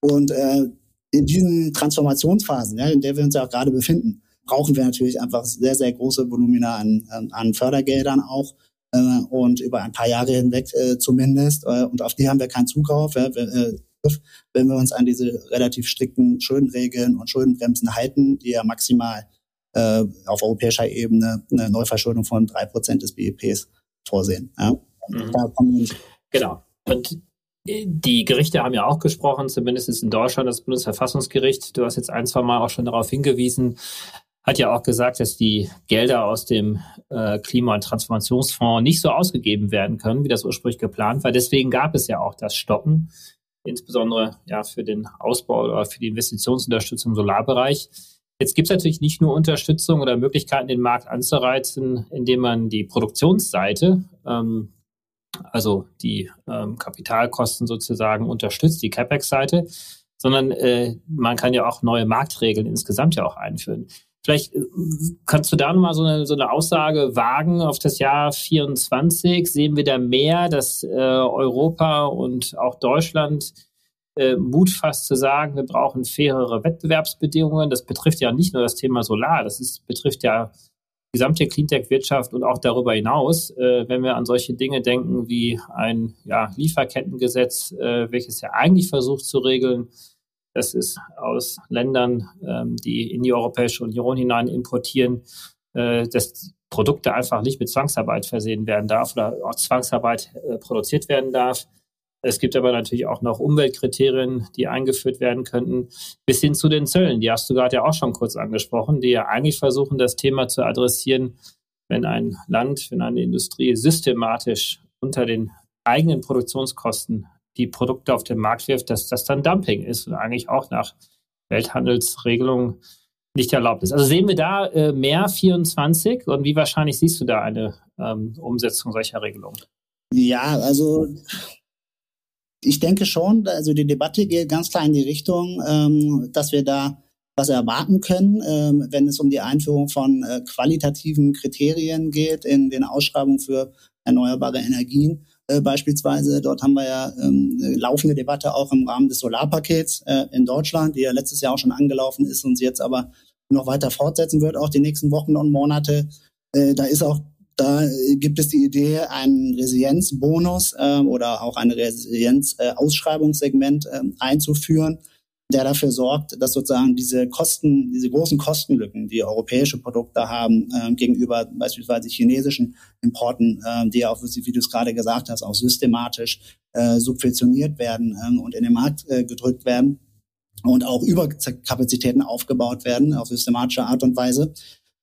Und 0.00 0.30
äh, 0.30 0.66
in 1.10 1.26
diesen 1.26 1.72
Transformationsphasen, 1.72 2.78
ja, 2.78 2.88
in 2.88 3.00
der 3.00 3.16
wir 3.16 3.24
uns 3.24 3.34
ja 3.34 3.44
auch 3.44 3.50
gerade 3.50 3.70
befinden, 3.70 4.22
brauchen 4.44 4.76
wir 4.76 4.84
natürlich 4.84 5.20
einfach 5.20 5.44
sehr, 5.44 5.74
sehr 5.74 5.92
große 5.92 6.30
Volumina 6.30 6.76
an, 6.76 7.06
an 7.32 7.54
Fördergeldern 7.54 8.20
auch 8.20 8.54
äh, 8.92 9.20
und 9.30 9.60
über 9.60 9.82
ein 9.82 9.92
paar 9.92 10.08
Jahre 10.08 10.32
hinweg 10.32 10.68
äh, 10.74 10.98
zumindest. 10.98 11.64
Äh, 11.64 11.84
und 11.84 12.02
auf 12.02 12.14
die 12.14 12.28
haben 12.28 12.40
wir 12.40 12.48
keinen 12.48 12.66
Zugriff, 12.66 13.14
ja, 13.14 13.26
äh, 13.26 13.78
wenn 14.52 14.68
wir 14.68 14.76
uns 14.76 14.92
an 14.92 15.04
diese 15.04 15.50
relativ 15.50 15.88
strikten 15.88 16.40
Schuldenregeln 16.40 17.16
und 17.16 17.28
Schuldenbremsen 17.28 17.94
halten, 17.94 18.38
die 18.38 18.50
ja 18.50 18.62
maximal 18.62 19.26
äh, 19.72 20.04
auf 20.26 20.42
europäischer 20.42 20.88
Ebene 20.88 21.44
eine 21.50 21.70
Neuverschuldung 21.70 22.24
von 22.24 22.46
drei 22.46 22.66
Prozent 22.66 23.02
des 23.02 23.12
BIPs 23.12 23.68
vorsehen. 24.06 24.52
Ja. 24.58 24.72
Mhm. 25.08 25.32
Wir 25.32 25.88
Genau. 26.30 26.62
Und 26.84 27.20
die 27.66 28.24
Gerichte 28.24 28.62
haben 28.62 28.74
ja 28.74 28.86
auch 28.86 28.98
gesprochen, 28.98 29.48
zumindest 29.48 30.02
in 30.02 30.10
Deutschland 30.10 30.48
das 30.48 30.62
Bundesverfassungsgericht. 30.62 31.76
Du 31.76 31.84
hast 31.84 31.96
jetzt 31.96 32.10
ein, 32.10 32.26
zwei 32.26 32.42
Mal 32.42 32.62
auch 32.62 32.70
schon 32.70 32.84
darauf 32.84 33.10
hingewiesen, 33.10 33.78
hat 34.42 34.58
ja 34.58 34.74
auch 34.74 34.82
gesagt, 34.82 35.18
dass 35.18 35.36
die 35.36 35.68
Gelder 35.88 36.24
aus 36.24 36.46
dem 36.46 36.80
äh, 37.08 37.38
Klima- 37.40 37.74
und 37.74 37.82
Transformationsfonds 37.82 38.82
nicht 38.82 39.00
so 39.00 39.10
ausgegeben 39.10 39.72
werden 39.72 39.98
können, 39.98 40.22
wie 40.22 40.28
das 40.28 40.44
ursprünglich 40.44 40.78
geplant 40.78 41.24
war. 41.24 41.32
Deswegen 41.32 41.70
gab 41.70 41.94
es 41.96 42.06
ja 42.06 42.20
auch 42.20 42.34
das 42.34 42.54
Stoppen, 42.54 43.10
insbesondere 43.64 44.36
ja 44.46 44.62
für 44.62 44.84
den 44.84 45.08
Ausbau 45.18 45.64
oder 45.64 45.84
für 45.84 45.98
die 45.98 46.08
Investitionsunterstützung 46.08 47.12
im 47.12 47.16
Solarbereich. 47.16 47.88
Jetzt 48.38 48.54
gibt 48.54 48.66
es 48.66 48.70
natürlich 48.70 49.00
nicht 49.00 49.20
nur 49.20 49.34
Unterstützung 49.34 50.00
oder 50.00 50.16
Möglichkeiten, 50.16 50.68
den 50.68 50.80
Markt 50.80 51.08
anzureizen, 51.08 52.06
indem 52.10 52.40
man 52.40 52.68
die 52.68 52.84
Produktionsseite 52.84 54.04
ähm, 54.24 54.74
also 55.52 55.86
die 56.02 56.30
ähm, 56.48 56.78
Kapitalkosten 56.78 57.66
sozusagen 57.66 58.28
unterstützt, 58.28 58.82
die 58.82 58.90
CapEx-Seite, 58.90 59.66
sondern 60.16 60.50
äh, 60.50 60.96
man 61.08 61.36
kann 61.36 61.54
ja 61.54 61.66
auch 61.68 61.82
neue 61.82 62.06
Marktregeln 62.06 62.66
insgesamt 62.66 63.14
ja 63.16 63.24
auch 63.24 63.36
einführen. 63.36 63.88
Vielleicht 64.24 64.54
äh, 64.54 64.64
kannst 65.24 65.52
du 65.52 65.56
da 65.56 65.72
nochmal 65.72 65.94
so 65.94 66.02
eine, 66.02 66.26
so 66.26 66.34
eine 66.34 66.50
Aussage 66.50 67.14
wagen 67.14 67.60
auf 67.60 67.78
das 67.78 67.98
Jahr 67.98 68.32
24. 68.32 69.50
Sehen 69.50 69.76
wir 69.76 69.84
da 69.84 69.98
mehr, 69.98 70.48
dass 70.48 70.82
äh, 70.82 70.88
Europa 70.88 72.06
und 72.06 72.58
auch 72.58 72.76
Deutschland 72.80 73.52
äh, 74.16 74.36
Mut 74.36 74.70
fasst 74.70 75.06
zu 75.06 75.14
sagen, 75.14 75.54
wir 75.54 75.64
brauchen 75.64 76.04
fairere 76.04 76.64
Wettbewerbsbedingungen. 76.64 77.70
Das 77.70 77.84
betrifft 77.84 78.20
ja 78.20 78.32
nicht 78.32 78.52
nur 78.52 78.62
das 78.62 78.74
Thema 78.74 79.02
Solar, 79.02 79.44
das 79.44 79.60
ist, 79.60 79.86
betrifft 79.86 80.22
ja 80.24 80.50
gesamte 81.16 81.46
Cleantech-Wirtschaft 81.46 82.34
und 82.34 82.44
auch 82.44 82.58
darüber 82.58 82.92
hinaus, 82.92 83.50
äh, 83.56 83.88
wenn 83.88 84.02
wir 84.02 84.16
an 84.16 84.26
solche 84.26 84.52
Dinge 84.52 84.82
denken 84.82 85.28
wie 85.28 85.58
ein 85.74 86.14
ja, 86.24 86.50
Lieferkettengesetz, 86.56 87.72
äh, 87.72 88.10
welches 88.12 88.42
ja 88.42 88.50
eigentlich 88.52 88.90
versucht 88.90 89.24
zu 89.24 89.38
regeln, 89.38 89.88
dass 90.52 90.74
es 90.74 90.96
aus 91.16 91.56
Ländern, 91.70 92.28
ähm, 92.46 92.76
die 92.76 93.10
in 93.10 93.22
die 93.22 93.32
Europäische 93.32 93.82
Union 93.82 94.16
hinein 94.18 94.48
importieren, 94.48 95.22
äh, 95.74 96.06
dass 96.06 96.52
Produkte 96.68 97.14
einfach 97.14 97.42
nicht 97.42 97.60
mit 97.60 97.70
Zwangsarbeit 97.70 98.26
versehen 98.26 98.66
werden 98.66 98.88
darf 98.88 99.12
oder 99.12 99.36
auch 99.44 99.54
Zwangsarbeit 99.54 100.34
äh, 100.34 100.58
produziert 100.58 101.08
werden 101.08 101.32
darf. 101.32 101.66
Es 102.26 102.40
gibt 102.40 102.56
aber 102.56 102.72
natürlich 102.72 103.06
auch 103.06 103.22
noch 103.22 103.38
Umweltkriterien, 103.38 104.48
die 104.56 104.66
eingeführt 104.66 105.20
werden 105.20 105.44
könnten, 105.44 105.88
bis 106.26 106.40
hin 106.40 106.54
zu 106.54 106.68
den 106.68 106.86
Zöllen. 106.86 107.20
Die 107.20 107.30
hast 107.30 107.48
du 107.48 107.54
gerade 107.54 107.76
ja 107.76 107.84
auch 107.84 107.94
schon 107.94 108.12
kurz 108.12 108.34
angesprochen, 108.34 109.00
die 109.00 109.10
ja 109.10 109.26
eigentlich 109.26 109.60
versuchen, 109.60 109.96
das 109.96 110.16
Thema 110.16 110.48
zu 110.48 110.64
adressieren, 110.64 111.38
wenn 111.88 112.04
ein 112.04 112.36
Land, 112.48 112.90
wenn 112.90 113.00
eine 113.00 113.22
Industrie 113.22 113.76
systematisch 113.76 114.82
unter 114.98 115.24
den 115.24 115.52
eigenen 115.84 116.20
Produktionskosten 116.20 117.26
die 117.56 117.68
Produkte 117.68 118.12
auf 118.12 118.24
den 118.24 118.38
Markt 118.38 118.66
wirft, 118.66 118.90
dass 118.90 119.06
das 119.06 119.24
dann 119.24 119.44
Dumping 119.44 119.84
ist 119.84 120.08
und 120.08 120.14
eigentlich 120.14 120.48
auch 120.48 120.68
nach 120.70 120.96
Welthandelsregelungen 121.48 122.80
nicht 123.36 123.52
erlaubt 123.52 123.84
ist. 123.84 123.92
Also 123.92 124.04
sehen 124.04 124.26
wir 124.26 124.34
da 124.34 124.66
äh, 124.66 124.92
mehr 124.92 125.28
24 125.28 126.26
und 126.26 126.42
wie 126.42 126.56
wahrscheinlich 126.56 126.98
siehst 126.98 127.20
du 127.20 127.24
da 127.24 127.42
eine 127.42 127.74
ähm, 128.00 128.34
Umsetzung 128.40 128.90
solcher 128.90 129.22
Regelungen? 129.22 129.60
Ja, 130.12 130.58
also 130.58 131.06
ich 132.66 132.80
denke 132.80 133.06
schon, 133.06 133.46
also 133.46 133.72
die 133.72 133.86
Debatte 133.86 134.26
geht 134.26 134.48
ganz 134.48 134.70
klar 134.70 134.84
in 134.84 134.92
die 134.92 135.02
Richtung, 135.02 135.62
ähm, 135.66 136.30
dass 136.32 136.52
wir 136.52 136.64
da 136.64 137.02
was 137.36 137.48
erwarten 137.48 138.00
können, 138.00 138.42
ähm, 138.46 138.88
wenn 138.90 139.06
es 139.06 139.20
um 139.20 139.30
die 139.30 139.40
Einführung 139.40 139.88
von 139.88 140.24
äh, 140.24 140.40
qualitativen 140.40 141.32
Kriterien 141.34 142.10
geht 142.10 142.44
in 142.44 142.70
den 142.70 142.82
Ausschreibungen 142.82 143.38
für 143.38 143.72
erneuerbare 144.04 144.58
Energien. 144.58 145.26
Äh, 145.48 145.60
beispielsweise, 145.60 146.40
dort 146.40 146.62
haben 146.62 146.74
wir 146.74 146.84
ja 146.84 147.12
ähm, 147.22 147.58
laufende 147.76 148.14
Debatte 148.14 148.54
auch 148.54 148.72
im 148.72 148.88
Rahmen 148.88 149.08
des 149.08 149.20
Solarpakets 149.20 150.02
äh, 150.06 150.26
in 150.32 150.46
Deutschland, 150.46 150.96
die 150.96 151.02
ja 151.02 151.12
letztes 151.12 151.40
Jahr 151.40 151.52
auch 151.52 151.58
schon 151.58 151.72
angelaufen 151.72 152.26
ist 152.26 152.44
und 152.44 152.56
sie 152.56 152.64
jetzt 152.64 152.80
aber 152.80 153.12
noch 153.48 153.66
weiter 153.66 153.90
fortsetzen 153.90 154.40
wird, 154.40 154.56
auch 154.56 154.70
die 154.70 154.80
nächsten 154.80 155.10
Wochen 155.10 155.36
und 155.36 155.52
Monate. 155.52 156.08
Äh, 156.52 156.74
da 156.74 156.84
ist 156.84 157.02
auch 157.02 157.20
da 157.56 157.82
gibt 158.16 158.38
es 158.38 158.48
die 158.48 158.64
Idee, 158.64 159.00
einen 159.00 159.54
Resilienzbonus 159.54 160.74
äh, 160.78 160.98
oder 160.98 161.42
auch 161.42 161.56
ein 161.56 161.70
Resilienzausschreibungssegment 161.70 163.86
äh, 163.86 164.00
einzuführen, 164.20 164.98
der 165.52 165.64
dafür 165.64 165.92
sorgt, 165.92 166.40
dass 166.40 166.52
sozusagen 166.52 166.96
diese 166.96 167.28
Kosten, 167.28 167.92
diese 167.92 168.10
großen 168.10 168.36
Kostenlücken, 168.36 169.08
die 169.08 169.24
europäische 169.24 169.78
Produkte 169.78 170.28
haben 170.28 170.68
äh, 170.74 170.92
gegenüber 170.94 171.48
beispielsweise 171.52 172.08
chinesischen 172.08 172.76
Importen, 173.00 173.62
äh, 173.64 173.88
die 173.88 174.04
auch, 174.04 174.22
wie 174.22 174.52
du 174.52 174.58
es 174.58 174.70
gerade 174.70 174.92
gesagt 174.92 175.30
hast, 175.30 175.42
auch 175.42 175.54
systematisch 175.54 176.40
äh, 176.72 176.98
subventioniert 176.98 177.78
werden 177.78 178.16
äh, 178.16 178.38
und 178.38 178.54
in 178.54 178.64
den 178.64 178.72
Markt 178.72 179.08
äh, 179.08 179.24
gedrückt 179.24 179.64
werden 179.64 180.00
und 180.62 180.84
auch 180.84 181.02
Überkapazitäten 181.02 182.22
aufgebaut 182.22 182.84
werden 182.84 183.14
auf 183.14 183.28
systematische 183.28 183.84
Art 183.84 184.02
und 184.02 184.16
Weise 184.16 184.52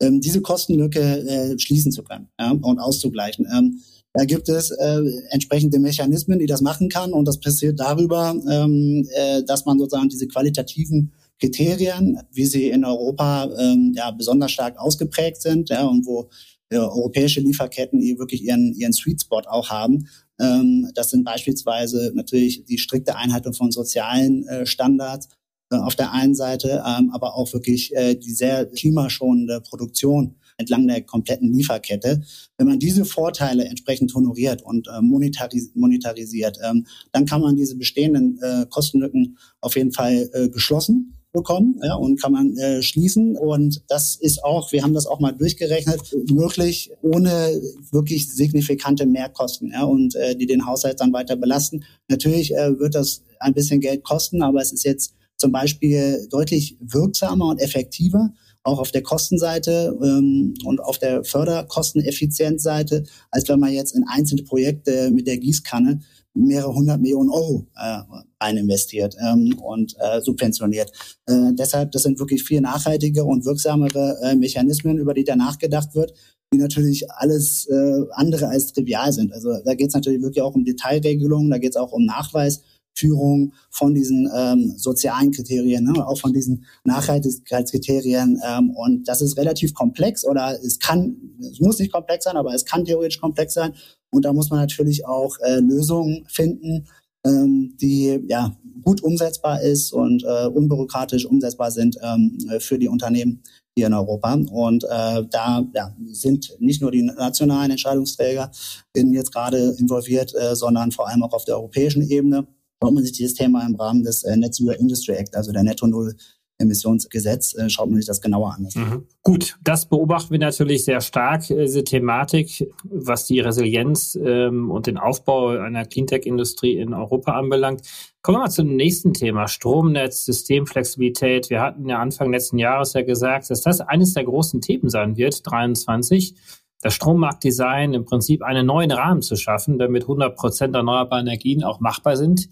ähm, 0.02 0.22
diese 0.22 0.42
Kostenlücke 0.42 1.00
äh, 1.00 1.60
schließen 1.60 1.92
zu 1.92 2.04
können 2.04 2.30
ja, 2.40 2.52
und 2.52 2.80
auszugleichen. 2.80 3.48
Ähm, 3.54 3.80
da 4.14 4.26
gibt 4.26 4.48
es 4.48 4.70
äh, 4.70 5.02
entsprechende 5.30 5.80
Mechanismen, 5.80 6.38
die 6.38 6.46
das 6.46 6.62
machen 6.62 6.88
kann 6.88 7.14
und 7.14 7.28
das 7.28 7.40
passiert 7.40 7.80
darüber, 7.80 8.36
ähm, 8.50 9.08
äh, 9.16 9.44
dass 9.44 9.66
man 9.66 9.80
sozusagen 9.80 10.10
diese 10.10 10.28
qualitativen 10.28 11.14
Kriterien, 11.40 12.20
wie 12.32 12.46
sie 12.46 12.70
in 12.70 12.86
Europa 12.86 13.50
ähm, 13.58 13.94
ja 13.96 14.12
besonders 14.12 14.52
stark 14.52 14.78
ausgeprägt 14.78 15.42
sind, 15.42 15.70
ja, 15.70 15.86
und 15.86 16.06
wo 16.06 16.30
äh, 16.70 16.78
europäische 16.78 17.42
Lieferketten 17.42 18.02
wirklich 18.20 18.44
ihren 18.44 18.74
ihren 18.76 18.94
Sweet 18.94 19.22
Spot 19.22 19.42
auch 19.48 19.70
haben. 19.70 20.08
Ähm, 20.40 20.92
das 20.94 21.10
sind 21.10 21.24
beispielsweise 21.24 22.12
natürlich 22.14 22.66
die 22.66 22.78
strikte 22.78 23.16
Einhaltung 23.16 23.54
von 23.54 23.72
sozialen 23.72 24.48
äh, 24.48 24.66
Standards 24.68 25.28
auf 25.78 25.96
der 25.96 26.12
einen 26.12 26.36
Seite, 26.36 26.84
ähm, 26.86 27.12
aber 27.14 27.36
auch 27.36 27.52
wirklich 27.54 27.96
äh, 27.96 28.16
die 28.16 28.32
sehr 28.32 28.66
klimaschonende 28.66 29.62
Produktion 29.62 30.36
entlang 30.58 30.88
der 30.88 31.02
kompletten 31.02 31.54
Lieferkette. 31.54 32.22
Wenn 32.58 32.68
man 32.68 32.80
diese 32.80 33.06
Vorteile 33.06 33.66
entsprechend 33.66 34.14
honoriert 34.14 34.62
und 34.62 34.88
äh, 34.88 35.02
monetaris 35.02 35.72
monetarisiert, 35.76 36.60
ähm, 36.64 36.86
dann 37.12 37.26
kann 37.26 37.42
man 37.42 37.56
diese 37.56 37.76
bestehenden 37.76 38.40
äh, 38.42 38.66
Kostenlücken 38.70 39.38
auf 39.62 39.76
jeden 39.76 39.92
Fall 39.92 40.30
äh, 40.34 40.50
geschlossen 40.50 41.18
bekommen 41.34 41.80
ja, 41.84 41.96
und 41.96 42.22
kann 42.22 42.32
man 42.32 42.56
äh, 42.58 42.82
schließen. 42.82 43.36
Und 43.36 43.82
das 43.88 44.16
ist 44.16 44.44
auch, 44.44 44.72
wir 44.72 44.84
haben 44.84 44.94
das 44.94 45.08
auch 45.08 45.20
mal 45.20 45.32
durchgerechnet, 45.32 46.00
möglich 46.32 46.92
ohne 47.02 47.60
wirklich 47.92 48.32
signifikante 48.32 49.06
Mehrkosten 49.06 49.72
ja, 49.72 49.84
und 49.84 50.16
äh, 50.16 50.36
die 50.36 50.46
den 50.46 50.66
Haushalt 50.66 51.02
dann 51.02 51.12
weiter 51.12 51.36
belasten. 51.36 51.84
Natürlich 52.08 52.54
äh, 52.54 52.80
wird 52.80 52.96
das 52.96 53.24
ein 53.40 53.54
bisschen 53.54 53.82
Geld 53.82 54.04
kosten, 54.04 54.44
aber 54.44 54.62
es 54.62 54.72
ist 54.72 54.86
jetzt 54.86 55.16
zum 55.44 55.52
Beispiel 55.52 56.26
deutlich 56.32 56.78
wirksamer 56.80 57.50
und 57.50 57.60
effektiver, 57.60 58.34
auch 58.64 58.80
auf 58.80 58.92
der 58.92 59.04
Kostenseite 59.04 59.94
ähm, 60.02 60.54
und 60.64 60.80
auf 60.80 60.98
der 61.00 61.26
Förderkosteneffizienzseite, 61.26 63.04
als 63.30 63.50
wenn 63.50 63.60
man 63.60 63.74
jetzt 63.74 63.94
in 63.94 64.06
einzelne 64.08 64.44
Projekte 64.44 65.12
mit 65.12 65.28
der 65.28 65.38
Gießkanne 65.38 66.00
mehrere 66.34 66.74
hundert 66.74 67.02
Millionen 67.02 67.30
Euro 67.30 67.68
äh, 67.76 68.00
eininvestiert 68.40 69.18
ähm, 69.22 69.60
und 69.62 69.96
äh, 70.00 70.22
subventioniert. 70.22 70.94
Äh, 71.26 71.52
deshalb, 71.60 71.92
das 71.92 72.04
sind 72.04 72.20
wirklich 72.20 72.44
viel 72.44 72.62
nachhaltige 72.62 73.26
und 73.26 73.44
wirksamere 73.44 74.18
äh, 74.24 74.36
Mechanismen, 74.36 74.98
über 74.98 75.14
die 75.14 75.26
da 75.26 75.36
nachgedacht 75.36 75.94
wird, 75.94 76.14
die 76.54 76.58
natürlich 76.58 77.12
alles 77.12 77.68
äh, 77.68 78.02
andere 78.12 78.48
als 78.48 78.72
trivial 78.72 79.12
sind. 79.12 79.34
Also 79.34 79.50
da 79.66 79.74
geht 79.74 79.90
es 79.90 79.94
natürlich 79.94 80.22
wirklich 80.22 80.42
auch 80.42 80.56
um 80.56 80.64
Detailregelungen, 80.64 81.50
da 81.50 81.58
geht 81.58 81.72
es 81.72 81.76
auch 81.76 81.92
um 81.92 82.06
Nachweis 82.06 82.62
Führung 82.96 83.54
von 83.70 83.94
diesen 83.94 84.30
ähm, 84.36 84.74
sozialen 84.78 85.32
Kriterien, 85.32 85.84
ne, 85.84 86.08
auch 86.08 86.20
von 86.20 86.34
diesen 86.34 86.66
Nachhaltigkeitskriterien. 86.84 88.42
Ähm, 88.46 88.72
und 88.72 89.08
das 89.08 89.22
ist 89.22 89.38
relativ 89.38 89.74
komplex 89.74 90.26
oder 90.26 90.58
es 90.64 90.80
kann, 90.80 91.16
es 91.40 91.60
muss 91.60 91.80
nicht 91.80 91.92
komplex 91.92 92.26
sein, 92.26 92.38
aber 92.38 92.54
es 92.54 92.66
kann 92.66 92.86
theoretisch 92.86 93.20
komplex 93.20 93.54
sein. 93.54 93.74
Und 94.12 94.26
da 94.26 94.34
muss 94.34 94.50
man 94.50 94.60
natürlich 94.60 95.06
auch 95.08 95.38
äh, 95.40 95.60
Lösungen 95.60 96.26
finden, 96.28 96.86
ähm, 97.26 97.76
die 97.82 98.20
ja 98.28 98.56
gut 98.84 99.02
umsetzbar 99.02 99.62
ist 99.62 99.94
und 99.94 100.24
äh, 100.24 100.48
unbürokratisch 100.48 101.26
umsetzbar 101.26 101.72
sind 101.72 101.98
ähm, 102.02 102.38
für 102.60 102.78
die 102.78 102.90
Unternehmen 102.90 103.42
hier 103.76 103.88
in 103.88 103.94
Europa. 103.94 104.34
Und 104.34 104.84
äh, 104.84 105.24
da 105.30 105.66
ja, 105.74 105.96
sind 106.12 106.56
nicht 106.60 106.82
nur 106.82 106.92
die 106.92 107.04
nationalen 107.04 107.72
Entscheidungsträger 107.72 108.52
jetzt 108.94 109.34
gerade 109.34 109.76
involviert, 109.80 110.34
äh, 110.36 110.56
sondern 110.56 110.92
vor 110.92 111.08
allem 111.08 111.24
auch 111.24 111.34
auf 111.34 111.46
der 111.46 111.56
europäischen 111.56 112.02
Ebene 112.04 112.46
schaut 112.84 112.94
man 112.94 113.04
sich 113.04 113.14
dieses 113.14 113.34
Thema 113.34 113.66
im 113.66 113.76
Rahmen 113.76 114.04
des 114.04 114.24
äh, 114.24 114.36
Net 114.36 114.54
Zero 114.54 114.72
Industry 114.72 115.14
Act, 115.14 115.36
also 115.36 115.52
der 115.52 115.64
Netto 115.64 115.88
Null 115.88 116.16
Emissionsgesetz, 116.60 117.56
äh, 117.56 117.70
schaut 117.70 117.90
man 117.90 117.96
sich 117.98 118.06
das 118.06 118.22
genauer 118.22 118.54
an. 118.56 118.68
Mhm. 118.76 119.08
Gut, 119.24 119.58
das 119.64 119.88
beobachten 119.88 120.32
wir 120.32 120.40
natürlich 120.40 120.86
sehr 120.86 121.02
stark, 121.02 121.50
äh, 121.50 121.66
diese 121.66 121.84
Thematik, 121.84 122.70
was 122.84 123.26
die 123.26 123.40
Resilienz 123.40 124.18
ähm, 124.22 124.70
und 124.70 124.88
den 124.88 124.98
Aufbau 124.98 125.50
einer 125.50 125.86
Cleantech-Industrie 125.86 126.78
in 126.78 126.94
Europa 126.94 127.32
anbelangt. 127.32 127.82
Kommen 128.22 128.38
wir 128.38 128.44
mal 128.44 128.50
zum 128.50 128.76
nächsten 128.76 129.14
Thema, 129.14 129.48
Stromnetz, 129.48 130.26
Systemflexibilität. 130.26 131.50
Wir 131.50 131.62
hatten 131.62 131.88
ja 131.88 132.00
Anfang 132.00 132.32
letzten 132.32 132.58
Jahres 132.58 132.94
ja 132.94 133.02
gesagt, 133.02 133.50
dass 133.50 133.62
das 133.62 133.82
eines 133.82 134.14
der 134.14 134.26
großen 134.26 134.62
Themen 134.62 134.90
sein 134.90 135.18
wird, 135.18 135.42
23 135.50 136.36
das 136.84 136.94
Strommarktdesign 136.96 137.94
im 137.94 138.06
Prinzip 138.06 138.44
einen 138.44 138.68
neuen 138.68 138.92
Rahmen 138.92 139.22
zu 139.22 139.36
schaffen, 139.36 139.80
damit 139.80 140.04
100 140.04 140.36
Prozent 140.36 140.76
erneuerbare 140.76 141.22
Energien 141.22 141.64
auch 141.64 141.80
machbar 141.80 142.18
sind. 142.18 142.50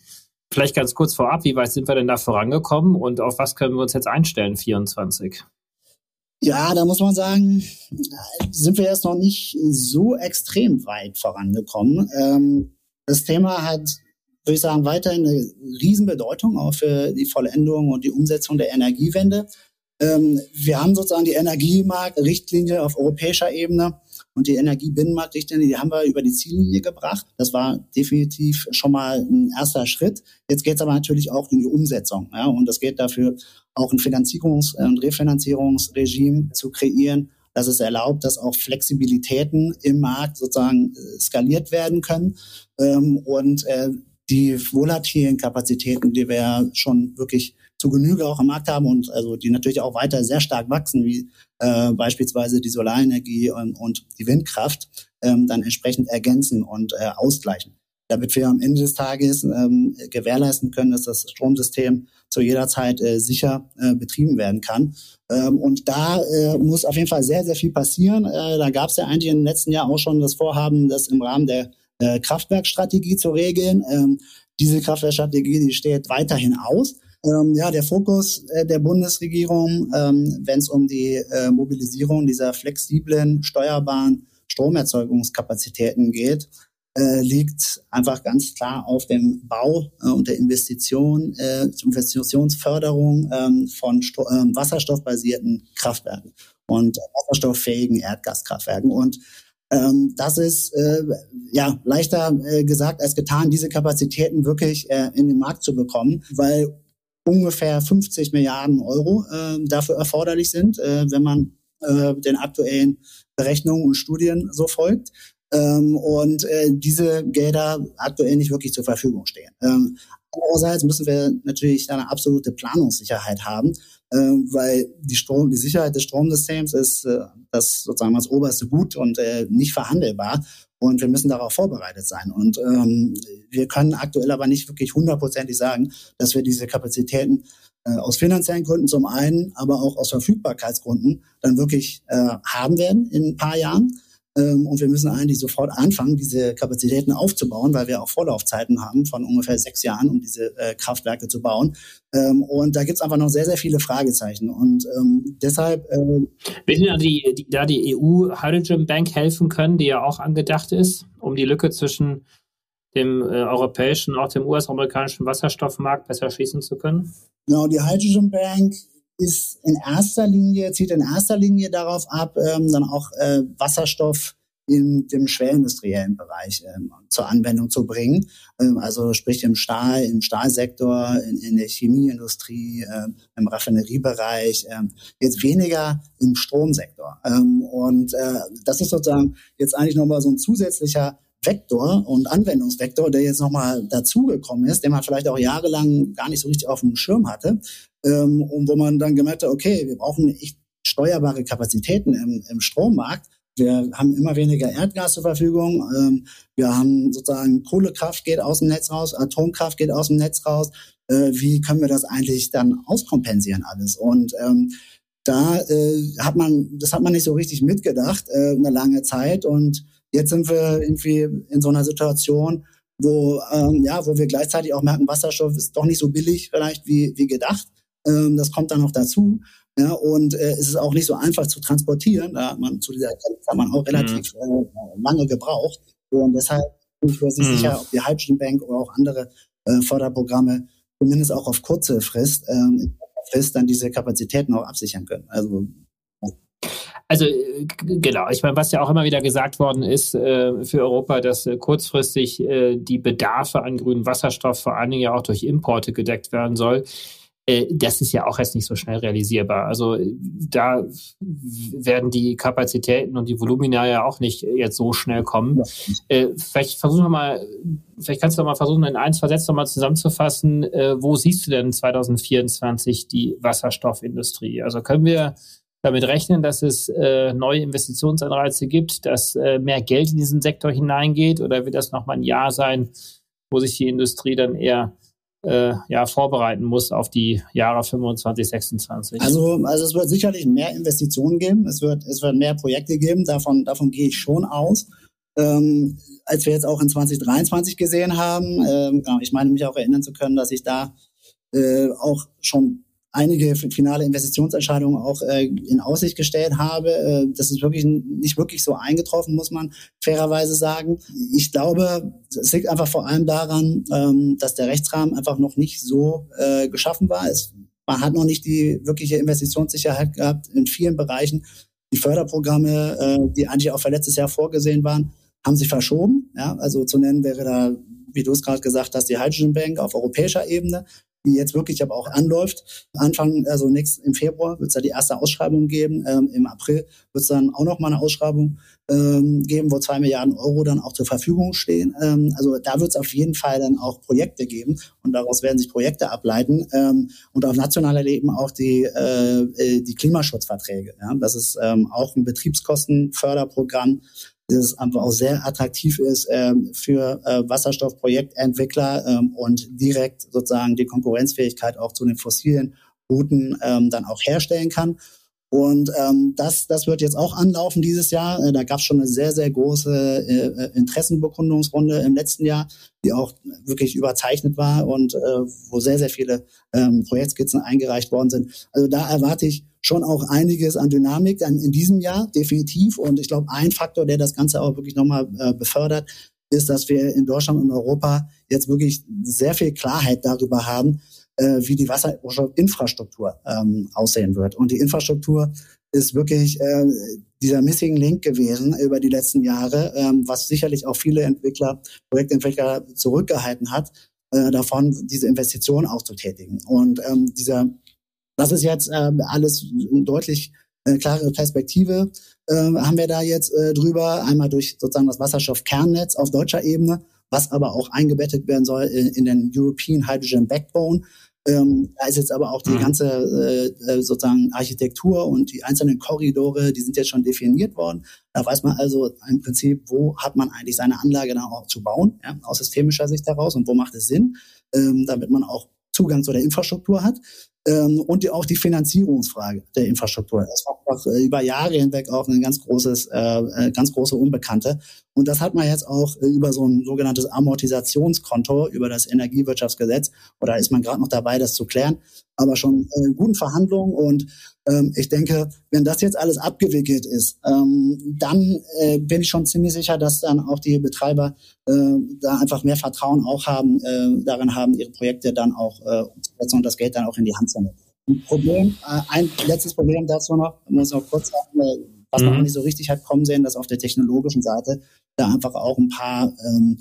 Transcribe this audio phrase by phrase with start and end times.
[0.54, 3.76] Vielleicht ganz kurz vorab, wie weit sind wir denn da vorangekommen und auf was können
[3.76, 5.44] wir uns jetzt einstellen, 24?
[6.44, 7.64] Ja, da muss man sagen,
[8.52, 12.10] sind wir jetzt noch nicht so extrem weit vorangekommen.
[12.20, 13.88] Ähm, das Thema hat,
[14.44, 15.46] würde ich sagen, weiterhin eine
[15.82, 19.48] Riesenbedeutung auch für die Vollendung und die Umsetzung der Energiewende.
[20.02, 24.02] Ähm, wir haben sozusagen die Energiemarktrichtlinie auf europäischer Ebene
[24.34, 27.26] und die Energiebinnenmarktrichtlinie, die haben wir über die Ziellinie gebracht.
[27.38, 30.24] Das war definitiv schon mal ein erster Schritt.
[30.50, 32.30] Jetzt geht es aber natürlich auch in die Umsetzung.
[32.34, 33.36] Ja, und es geht dafür
[33.74, 40.38] auch ein Finanzierungs- und Refinanzierungsregime zu kreieren, dass es erlaubt, dass auch Flexibilitäten im Markt
[40.38, 42.38] sozusagen äh, skaliert werden können.
[42.80, 43.90] Ähm, und äh,
[44.30, 49.36] die volatilen Kapazitäten, die wir schon wirklich zu Genüge auch am Markt haben und also
[49.36, 54.28] die natürlich auch weiter sehr stark wachsen, wie äh, beispielsweise die Solarenergie und, und die
[54.28, 57.76] Windkraft, ähm, dann entsprechend ergänzen und äh, ausgleichen,
[58.08, 63.02] damit wir am Ende des Tages ähm, gewährleisten können, dass das Stromsystem zu jeder Zeit
[63.02, 64.94] äh, sicher äh, betrieben werden kann.
[65.32, 68.26] Ähm, und da äh, muss auf jeden Fall sehr, sehr viel passieren.
[68.26, 71.22] Äh, da gab es ja eigentlich im letzten Jahr auch schon das Vorhaben, das im
[71.24, 73.84] Rahmen der äh, Kraftwerkstrategie zu regeln.
[73.92, 74.20] Ähm,
[74.60, 76.96] diese Kraftwerkstrategie, die steht weiterhin aus.
[77.24, 82.54] Ähm, ja, der Fokus äh, der Bundesregierung, ähm, wenn es um die äh, Mobilisierung dieser
[82.54, 86.50] flexiblen, steuerbaren Stromerzeugungskapazitäten geht,
[86.98, 93.68] äh, liegt einfach ganz klar auf dem Bau äh, und der Investition, äh, Investitionsförderung ähm,
[93.68, 96.34] von Sto ähm, wasserstoffbasierten Kraftwerken
[96.68, 98.92] und wasserstofffähigen Erdgaskraftwerken.
[98.92, 99.20] Und
[99.72, 101.04] ähm, das ist äh,
[101.54, 106.24] ja leichter äh, gesagt als getan, diese Kapazitäten wirklich äh, in den Markt zu bekommen,
[106.32, 106.81] weil
[107.24, 113.00] ungefähr 50 Milliarden Euro äh, dafür erforderlich sind, äh, wenn man äh, den aktuellen
[113.36, 115.12] Berechnungen und Studien so folgt.
[115.54, 119.52] Ähm, und äh, diese Gelder aktuell nicht wirklich zur Verfügung stehen.
[119.62, 119.98] Ähm,
[120.32, 123.74] andererseits müssen wir natürlich eine absolute Planungssicherheit haben,
[124.12, 127.20] äh, weil die Strom, die Sicherheit des Stromsystems ist äh,
[127.52, 130.42] das sozusagen das oberste Gut und nicht verhandelbar.
[130.82, 132.32] Und wir müssen darauf vorbereitet sein.
[132.32, 133.14] Und ähm,
[133.52, 137.44] wir können aktuell aber nicht wirklich hundertprozentig sagen, dass wir diese Kapazitäten
[137.86, 143.06] äh, aus finanziellen Gründen zum einen, aber auch aus Verfügbarkeitsgründen dann wirklich äh, haben werden
[143.12, 143.92] in ein paar Jahren.
[144.38, 149.06] Ähm, und wir müssen eigentlich sofort anfangen, diese Kapazitäten aufzubauen, weil wir auch Vorlaufzeiten haben
[149.06, 151.76] von ungefähr sechs Jahren, um diese äh, Kraftwerke zu bauen.
[152.14, 154.50] Ähm, und da gibt's einfach noch sehr, sehr viele Fragezeichen.
[154.50, 155.86] Und ähm, deshalb.
[155.92, 160.20] Äh, Wird Ihnen die, die, da die EU Hydrogen Bank helfen können, die ja auch
[160.20, 162.26] angedacht ist, um die Lücke zwischen
[162.96, 167.14] dem äh, europäischen und auch dem US-amerikanischen Wasserstoffmarkt besser schließen zu können?
[167.48, 168.76] Genau, die Hydrogen Bank
[169.22, 174.36] ist in erster Linie, zieht in erster Linie darauf ab, ähm, dann auch äh, Wasserstoff
[174.68, 178.28] in dem schwerindustriellen Bereich ähm, zur Anwendung zu bringen.
[178.60, 184.92] Ähm, also sprich im Stahl, im Stahlsektor, in, in der Chemieindustrie, ähm, im Raffineriebereich, ähm,
[185.20, 187.20] jetzt weniger im Stromsektor.
[187.26, 193.10] Ähm, und äh, das ist sozusagen jetzt eigentlich nochmal so ein zusätzlicher Vektor und Anwendungsvektor,
[193.10, 196.82] der jetzt nochmal dazugekommen ist, den man vielleicht auch jahrelang gar nicht so richtig auf
[196.82, 197.60] dem Schirm hatte.
[198.06, 202.62] Ähm, und wo man dann gemerkt hat, okay, wir brauchen echt steuerbare Kapazitäten im, im
[202.62, 203.28] Strommarkt.
[203.58, 205.84] Wir haben immer weniger Erdgas zur Verfügung.
[205.96, 210.46] Ähm, wir haben sozusagen Kohlekraft geht aus dem Netz raus, Atomkraft geht aus dem Netz
[210.46, 210.72] raus.
[211.08, 213.96] Äh, wie können wir das eigentlich dann auskompensieren alles?
[213.98, 214.72] Und ähm,
[215.24, 219.46] da äh, hat man, das hat man nicht so richtig mitgedacht, äh, eine lange Zeit.
[219.46, 222.66] Und Jetzt sind wir irgendwie in so einer Situation,
[222.98, 226.86] wo, ähm, ja, wo wir gleichzeitig auch merken, Wasserstoff ist doch nicht so billig vielleicht
[226.86, 227.68] wie, wie gedacht.
[228.06, 229.40] Ähm, das kommt dann noch dazu.
[229.80, 232.34] Ja, und äh, es ist auch nicht so einfach zu transportieren.
[232.34, 234.66] Da hat man zu dieser Erkenntnis hat man auch relativ mhm.
[234.66, 235.80] äh, lange gebraucht.
[236.10, 236.64] Und deshalb
[237.00, 237.32] bin ich mir mhm.
[237.32, 239.30] sicher, ob die Hydrogen Bank oder auch andere
[239.66, 240.68] äh, Förderprogramme
[241.02, 242.98] zumindest auch auf kurze Frist, ähm,
[243.32, 245.26] Frist dann diese Kapazitäten auch absichern können.
[245.30, 245.66] Also
[247.12, 250.80] also äh, genau, ich meine, was ja auch immer wieder gesagt worden ist äh, für
[250.80, 255.22] Europa, dass äh, kurzfristig äh, die Bedarfe an grünem Wasserstoff vor allen Dingen ja auch
[255.22, 256.86] durch Importe gedeckt werden soll.
[257.46, 259.66] Äh, das ist ja auch erst nicht so schnell realisierbar.
[259.66, 260.86] Also äh, da
[261.20, 265.62] werden die Kapazitäten und die Volumina ja auch nicht jetzt so schnell kommen.
[266.10, 266.28] Ja.
[266.38, 267.46] vielleicht versuchen wir mal,
[268.00, 270.64] vielleicht kannst du mal versuchen, in ein, zwei Sätzen nochmal zusammenzufassen,
[271.00, 274.64] wo siehst du denn 2024 die Wasserstoffindustrie?
[274.64, 275.36] Also können wir
[275.82, 280.72] damit rechnen, dass es äh, neue Investitionsanreize gibt, dass äh, mehr Geld in diesen Sektor
[280.72, 281.42] hineingeht?
[281.42, 282.90] Oder wird das nochmal ein Jahr sein,
[283.50, 284.96] wo sich die Industrie dann eher
[285.44, 289.22] äh, ja, vorbereiten muss auf die Jahre 25, 26?
[289.22, 293.26] Also, also es wird sicherlich mehr Investitionen geben, es wird, es wird mehr Projekte geben,
[293.26, 294.88] davon, davon gehe ich schon aus.
[295.38, 300.04] Ähm, als wir jetzt auch in 2023 gesehen haben, ähm, ich meine mich auch erinnern
[300.04, 300.94] zu können, dass ich da
[301.54, 306.92] äh, auch schon einige finale Investitionsentscheidungen auch äh, in Aussicht gestellt habe.
[306.92, 311.00] Äh, das ist wirklich nicht wirklich so eingetroffen, muss man fairerweise sagen.
[311.36, 315.82] Ich glaube, es liegt einfach vor allem daran, ähm, dass der Rechtsrahmen einfach noch nicht
[315.82, 317.30] so äh, geschaffen war.
[317.30, 317.54] Es,
[317.86, 321.46] man hat noch nicht die wirkliche Investitionssicherheit gehabt in vielen Bereichen.
[321.94, 325.12] die Förderprogramme, äh, die eigentlich auch für letztes Jahr vorgesehen waren,
[325.46, 326.32] haben sich verschoben.
[326.38, 327.76] Ja, also zu nennen wäre da,
[328.14, 330.86] wie du es gerade gesagt hast, die Hydrogen Bank auf europäischer Ebene
[331.26, 332.88] die jetzt wirklich aber auch anläuft.
[332.98, 336.06] Anfang, also nächst, im Februar wird es da die erste Ausschreibung geben.
[336.08, 338.58] Ähm, Im April wird es dann auch noch mal eine Ausschreibung
[338.90, 341.96] ähm, geben, wo zwei Milliarden Euro dann auch zur Verfügung stehen.
[342.02, 345.58] Ähm, also da wird es auf jeden Fall dann auch Projekte geben und daraus werden
[345.58, 350.96] sich Projekte ableiten ähm, und auf nationaler Ebene auch die, äh, äh die Klimaschutzverträge.
[351.00, 351.14] Ja?
[351.16, 354.02] Das ist ähm, auch ein Betriebskostenförderprogramm,
[354.56, 360.86] das einfach auch sehr attraktiv ist ähm, für äh, Wasserstoffprojektentwickler ähm, und direkt sozusagen die
[360.86, 362.76] Konkurrenzfähigkeit auch zu den fossilen
[363.10, 364.98] Routen ähm, dann auch herstellen kann.
[365.54, 368.42] Und ähm, das, das wird jetzt auch anlaufen dieses Jahr.
[368.42, 372.70] Äh, da gab es schon eine sehr, sehr große äh, äh, Interessenbekundungsrunde im letzten Jahr,
[373.04, 373.34] die auch
[373.66, 375.18] wirklich überzeichnet war und äh,
[375.70, 378.70] wo sehr, sehr viele ähm, Projektskizzen eingereicht worden sind.
[378.72, 382.98] Also da erwarte ich schon auch einiges an Dynamik in diesem Jahr, definitiv.
[382.98, 386.10] Und ich glaube, ein Faktor, der das Ganze auch wirklich nochmal äh, befördert,
[386.52, 391.02] ist, dass wir in Deutschland und Europa jetzt wirklich sehr viel Klarheit darüber haben,
[391.38, 394.56] äh, wie die Wasserinfrastruktur ähm, aussehen wird.
[394.56, 395.52] Und die Infrastruktur
[395.94, 396.86] ist wirklich äh,
[397.42, 402.86] dieser Missing Link gewesen über die letzten Jahre, ähm, was sicherlich auch viele Entwickler, Projektentwickler
[402.96, 403.92] zurückgehalten hat,
[404.34, 406.60] äh, davon diese Investitionen auch zu tätigen.
[406.66, 407.70] Und ähm, dieser
[408.42, 410.52] das ist jetzt äh, alles deutlich
[410.86, 412.12] äh, klare Perspektive
[412.48, 417.06] äh, haben wir da jetzt äh, drüber, einmal durch sozusagen das Wasserstoffkernnetz auf deutscher Ebene,
[417.30, 421.02] was aber auch eingebettet werden soll in, in den European Hydrogen Backbone.
[421.48, 422.80] Ähm, da ist jetzt aber auch die mhm.
[422.80, 428.06] ganze äh, äh, sozusagen Architektur und die einzelnen Korridore, die sind jetzt schon definiert worden.
[428.34, 431.84] Da weiß man also im Prinzip, wo hat man eigentlich seine Anlage dann auch zu
[431.84, 434.36] bauen, ja, aus systemischer Sicht heraus und wo macht es Sinn,
[434.74, 437.20] ähm, damit man auch Zugang zu der Infrastruktur hat
[437.68, 440.42] ähm, und auch die Finanzierungsfrage der Infrastruktur.
[440.42, 444.16] Das war einfach äh, über Jahre hinweg auch ein ganz großes, äh, äh, ganz große
[444.16, 444.80] Unbekannte.
[445.14, 450.12] Und das hat man jetzt auch äh, über so ein sogenanntes Amortisationskonto, über das Energiewirtschaftsgesetz,
[450.40, 451.98] oder ist man gerade noch dabei, das zu klären,
[452.36, 453.94] aber schon äh, guten Verhandlungen.
[453.94, 454.26] Und
[454.68, 459.46] ähm, ich denke, wenn das jetzt alles abgewickelt ist, ähm, dann äh, bin ich schon
[459.46, 464.24] ziemlich sicher, dass dann auch die Betreiber äh, da einfach mehr Vertrauen auch haben, äh,
[464.24, 467.36] darin haben, ihre Projekte dann auch äh, umzusetzen und das Geld dann auch in die
[467.36, 467.76] Hand nehmen.
[468.08, 472.38] Ein Problem, äh, ein letztes Problem dazu noch, muss noch kurz sagen, äh, was man
[472.38, 472.44] mhm.
[472.44, 474.82] nicht so richtig hat kommen sehen, dass auf der technologischen Seite
[475.16, 476.78] da einfach auch ein paar ähm,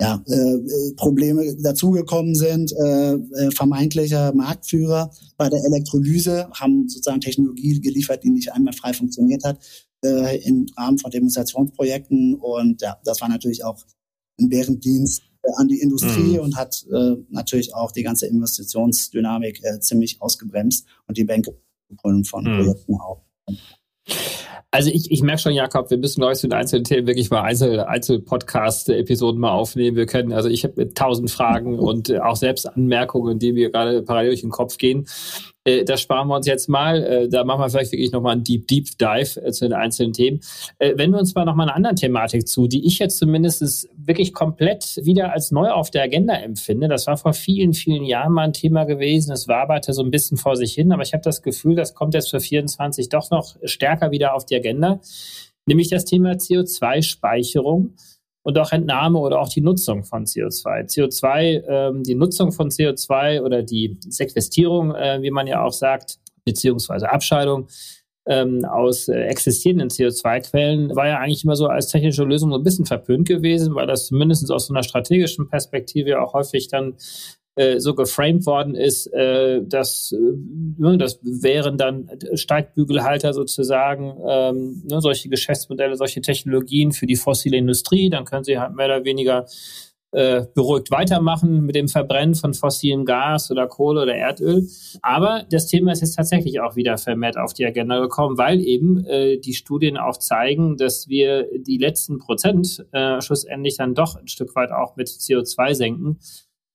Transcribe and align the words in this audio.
ja, 0.00 0.20
äh, 0.26 0.34
äh, 0.34 0.94
Probleme 0.96 1.56
dazugekommen 1.56 2.34
sind. 2.34 2.72
Äh, 2.72 3.12
äh, 3.14 3.50
vermeintlicher 3.54 4.34
Marktführer 4.34 5.12
bei 5.36 5.48
der 5.48 5.64
Elektrolyse 5.64 6.48
haben 6.54 6.88
sozusagen 6.88 7.20
Technologie 7.20 7.80
geliefert, 7.80 8.24
die 8.24 8.30
nicht 8.30 8.52
einmal 8.52 8.72
frei 8.72 8.92
funktioniert 8.92 9.44
hat 9.44 9.58
äh, 10.04 10.42
im 10.44 10.66
Rahmen 10.76 10.98
von 10.98 11.10
Demonstrationsprojekten. 11.10 12.34
Und 12.34 12.82
ja, 12.82 12.98
das 13.04 13.20
war 13.20 13.28
natürlich 13.28 13.64
auch 13.64 13.78
ein 14.40 14.48
Bärendienst 14.48 15.22
an 15.56 15.68
die 15.68 15.80
Industrie 15.80 16.36
mhm. 16.36 16.40
und 16.40 16.56
hat 16.56 16.84
äh, 16.92 17.16
natürlich 17.30 17.74
auch 17.74 17.92
die 17.92 18.02
ganze 18.02 18.26
Investitionsdynamik 18.26 19.60
äh, 19.62 19.80
ziemlich 19.80 20.20
ausgebremst 20.20 20.86
und 21.06 21.16
die 21.16 21.24
Bänke 21.24 21.56
von 22.00 22.24
mhm. 22.44 22.56
Projekten 22.56 22.94
auch. 23.00 23.22
Also 24.70 24.90
ich, 24.90 25.10
ich 25.10 25.22
merke 25.22 25.42
schon, 25.42 25.52
Jakob, 25.52 25.90
wir 25.90 25.98
müssen, 25.98 26.22
zu 26.34 26.48
den 26.48 26.54
einzelnen 26.54 26.84
Themen 26.84 27.06
wirklich 27.06 27.30
mal 27.30 27.42
Einzel, 27.42 27.80
Einzel-Podcast-Episoden 27.80 29.38
mal 29.38 29.50
aufnehmen. 29.50 29.98
Wir 29.98 30.06
können, 30.06 30.32
also 30.32 30.48
ich 30.48 30.64
habe 30.64 30.94
tausend 30.94 31.30
Fragen 31.30 31.78
und 31.78 32.10
auch 32.20 32.36
selbst 32.36 32.66
Anmerkungen, 32.66 33.38
die 33.38 33.52
mir 33.52 33.70
gerade 33.70 34.02
parallel 34.02 34.30
durch 34.30 34.40
den 34.40 34.50
Kopf 34.50 34.78
gehen. 34.78 35.06
Äh, 35.64 35.84
das 35.84 36.00
sparen 36.00 36.28
wir 36.28 36.36
uns 36.36 36.46
jetzt 36.46 36.68
mal. 36.68 37.02
Äh, 37.02 37.28
da 37.28 37.44
machen 37.44 37.60
wir 37.60 37.70
vielleicht 37.70 37.92
wirklich 37.92 38.12
nochmal 38.12 38.32
einen 38.32 38.44
Deep, 38.44 38.66
Deep 38.68 38.98
Dive 38.98 39.40
äh, 39.44 39.52
zu 39.52 39.66
den 39.66 39.74
einzelnen 39.74 40.12
Themen. 40.12 40.40
Äh, 40.78 40.94
wenn 40.96 41.10
wir 41.10 41.18
uns 41.18 41.34
mal 41.34 41.44
nochmal 41.44 41.68
eine 41.68 41.76
andere 41.76 41.94
Thematik 41.94 42.48
zu, 42.48 42.66
die 42.66 42.86
ich 42.86 42.98
jetzt 42.98 43.18
zumindest 43.18 43.88
wirklich 43.96 44.32
komplett 44.32 45.00
wieder 45.02 45.32
als 45.32 45.50
neu 45.50 45.70
auf 45.70 45.90
der 45.90 46.02
Agenda 46.02 46.34
empfinde. 46.34 46.88
Das 46.88 47.06
war 47.06 47.16
vor 47.16 47.32
vielen, 47.32 47.74
vielen 47.74 48.04
Jahren 48.04 48.32
mal 48.32 48.44
ein 48.44 48.52
Thema 48.52 48.84
gewesen. 48.84 49.32
Es 49.32 49.48
waberte 49.48 49.92
so 49.92 50.02
ein 50.02 50.10
bisschen 50.10 50.36
vor 50.36 50.56
sich 50.56 50.74
hin, 50.74 50.92
aber 50.92 51.02
ich 51.02 51.12
habe 51.12 51.22
das 51.22 51.42
Gefühl, 51.42 51.76
das 51.76 51.94
kommt 51.94 52.14
jetzt 52.14 52.30
für 52.30 52.40
24 52.40 53.08
doch 53.08 53.30
noch 53.30 53.56
stärker 53.64 54.10
wieder 54.10 54.34
auf 54.34 54.46
die 54.46 54.56
Agenda. 54.56 55.00
Nämlich 55.66 55.88
das 55.88 56.04
Thema 56.04 56.32
CO2-Speicherung 56.32 57.94
und 58.42 58.58
auch 58.58 58.72
Entnahme 58.72 59.18
oder 59.18 59.40
auch 59.40 59.48
die 59.48 59.60
Nutzung 59.60 60.04
von 60.04 60.24
CO2. 60.24 60.86
CO2, 60.86 61.62
ähm, 61.66 62.02
die 62.02 62.14
Nutzung 62.14 62.52
von 62.52 62.70
CO2 62.70 63.42
oder 63.42 63.62
die 63.62 63.98
Sequestierung, 64.08 64.94
äh, 64.94 65.22
wie 65.22 65.30
man 65.30 65.46
ja 65.46 65.64
auch 65.64 65.72
sagt, 65.72 66.18
beziehungsweise 66.44 67.10
Abscheidung 67.10 67.68
ähm, 68.26 68.64
aus 68.64 69.08
äh, 69.08 69.20
existierenden 69.22 69.88
CO2-Quellen 69.88 70.94
war 70.94 71.08
ja 71.08 71.18
eigentlich 71.18 71.44
immer 71.44 71.56
so 71.56 71.66
als 71.66 71.88
technische 71.88 72.24
Lösung 72.24 72.50
so 72.50 72.58
ein 72.58 72.62
bisschen 72.62 72.86
verpönt 72.86 73.26
gewesen, 73.26 73.74
weil 73.74 73.86
das 73.86 74.06
zumindest 74.06 74.50
aus 74.50 74.66
so 74.66 74.74
einer 74.74 74.84
strategischen 74.84 75.48
Perspektive 75.48 76.20
auch 76.20 76.32
häufig 76.32 76.68
dann 76.68 76.94
so 77.78 77.94
geframed 77.94 78.46
worden 78.46 78.74
ist, 78.74 79.12
äh, 79.12 79.60
dass 79.62 80.12
äh, 80.12 80.96
das 80.96 81.20
wären 81.22 81.76
dann 81.76 82.08
Steigbügelhalter 82.32 83.34
sozusagen, 83.34 84.16
ähm, 84.26 84.82
ne, 84.90 85.00
solche 85.02 85.28
Geschäftsmodelle, 85.28 85.96
solche 85.96 86.22
Technologien 86.22 86.92
für 86.92 87.06
die 87.06 87.16
fossile 87.16 87.58
Industrie. 87.58 88.08
Dann 88.08 88.24
können 88.24 88.44
sie 88.44 88.58
halt 88.58 88.74
mehr 88.74 88.86
oder 88.86 89.04
weniger 89.04 89.46
äh, 90.12 90.44
beruhigt 90.54 90.90
weitermachen 90.90 91.62
mit 91.62 91.74
dem 91.74 91.88
Verbrennen 91.88 92.34
von 92.34 92.54
fossilem 92.54 93.04
Gas 93.04 93.50
oder 93.50 93.66
Kohle 93.66 94.02
oder 94.02 94.14
Erdöl. 94.14 94.66
Aber 95.00 95.44
das 95.50 95.66
Thema 95.66 95.92
ist 95.92 96.00
jetzt 96.00 96.16
tatsächlich 96.16 96.60
auch 96.60 96.76
wieder 96.76 96.98
vermehrt 96.98 97.38
auf 97.38 97.54
die 97.54 97.64
Agenda 97.64 97.98
gekommen, 97.98 98.36
weil 98.38 98.60
eben 98.60 99.04
äh, 99.06 99.38
die 99.38 99.54
Studien 99.54 99.96
auch 99.96 100.18
zeigen, 100.18 100.76
dass 100.76 101.08
wir 101.08 101.48
die 101.54 101.78
letzten 101.78 102.18
Prozent 102.18 102.84
äh, 102.92 103.20
schlussendlich 103.20 103.76
dann 103.76 103.94
doch 103.94 104.16
ein 104.16 104.28
Stück 104.28 104.54
weit 104.54 104.70
auch 104.70 104.96
mit 104.96 105.08
CO2 105.08 105.74
senken 105.74 106.18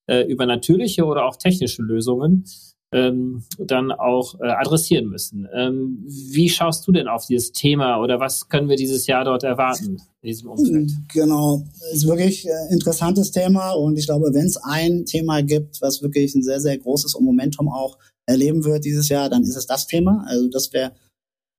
äh, 0.07 0.21
über 0.23 0.45
natürliche 0.45 1.05
oder 1.05 1.25
auch 1.25 1.35
technische 1.35 1.81
Lösungen 1.81 2.45
ähm, 2.93 3.43
dann 3.59 3.91
auch 3.91 4.39
äh, 4.39 4.47
adressieren 4.47 5.07
müssen. 5.07 5.47
Ähm, 5.53 6.05
wie 6.07 6.49
schaust 6.49 6.87
du 6.87 6.91
denn 6.91 7.07
auf 7.07 7.25
dieses 7.25 7.51
Thema 7.51 8.01
oder 8.01 8.19
was 8.19 8.47
können 8.47 8.69
wir 8.69 8.77
dieses 8.77 9.07
Jahr 9.07 9.25
dort 9.25 9.43
erwarten 9.43 9.97
in 10.21 10.27
diesem 10.27 10.49
Umfeld? 10.49 10.91
Genau, 11.13 11.63
ist 11.91 12.07
wirklich 12.07 12.47
ein 12.49 12.73
interessantes 12.73 13.31
Thema 13.31 13.71
und 13.71 13.97
ich 13.97 14.05
glaube, 14.05 14.33
wenn 14.33 14.45
es 14.45 14.57
ein 14.57 15.05
Thema 15.05 15.41
gibt, 15.41 15.81
was 15.81 16.01
wirklich 16.01 16.33
ein 16.35 16.43
sehr, 16.43 16.61
sehr 16.61 16.77
großes 16.77 17.19
Momentum 17.19 17.67
auch 17.67 17.97
erleben 18.25 18.63
wird 18.63 18.85
dieses 18.85 19.09
Jahr, 19.09 19.29
dann 19.29 19.43
ist 19.43 19.57
es 19.57 19.65
das 19.65 19.87
Thema. 19.87 20.23
Also 20.27 20.47
das 20.49 20.71
wäre 20.71 20.93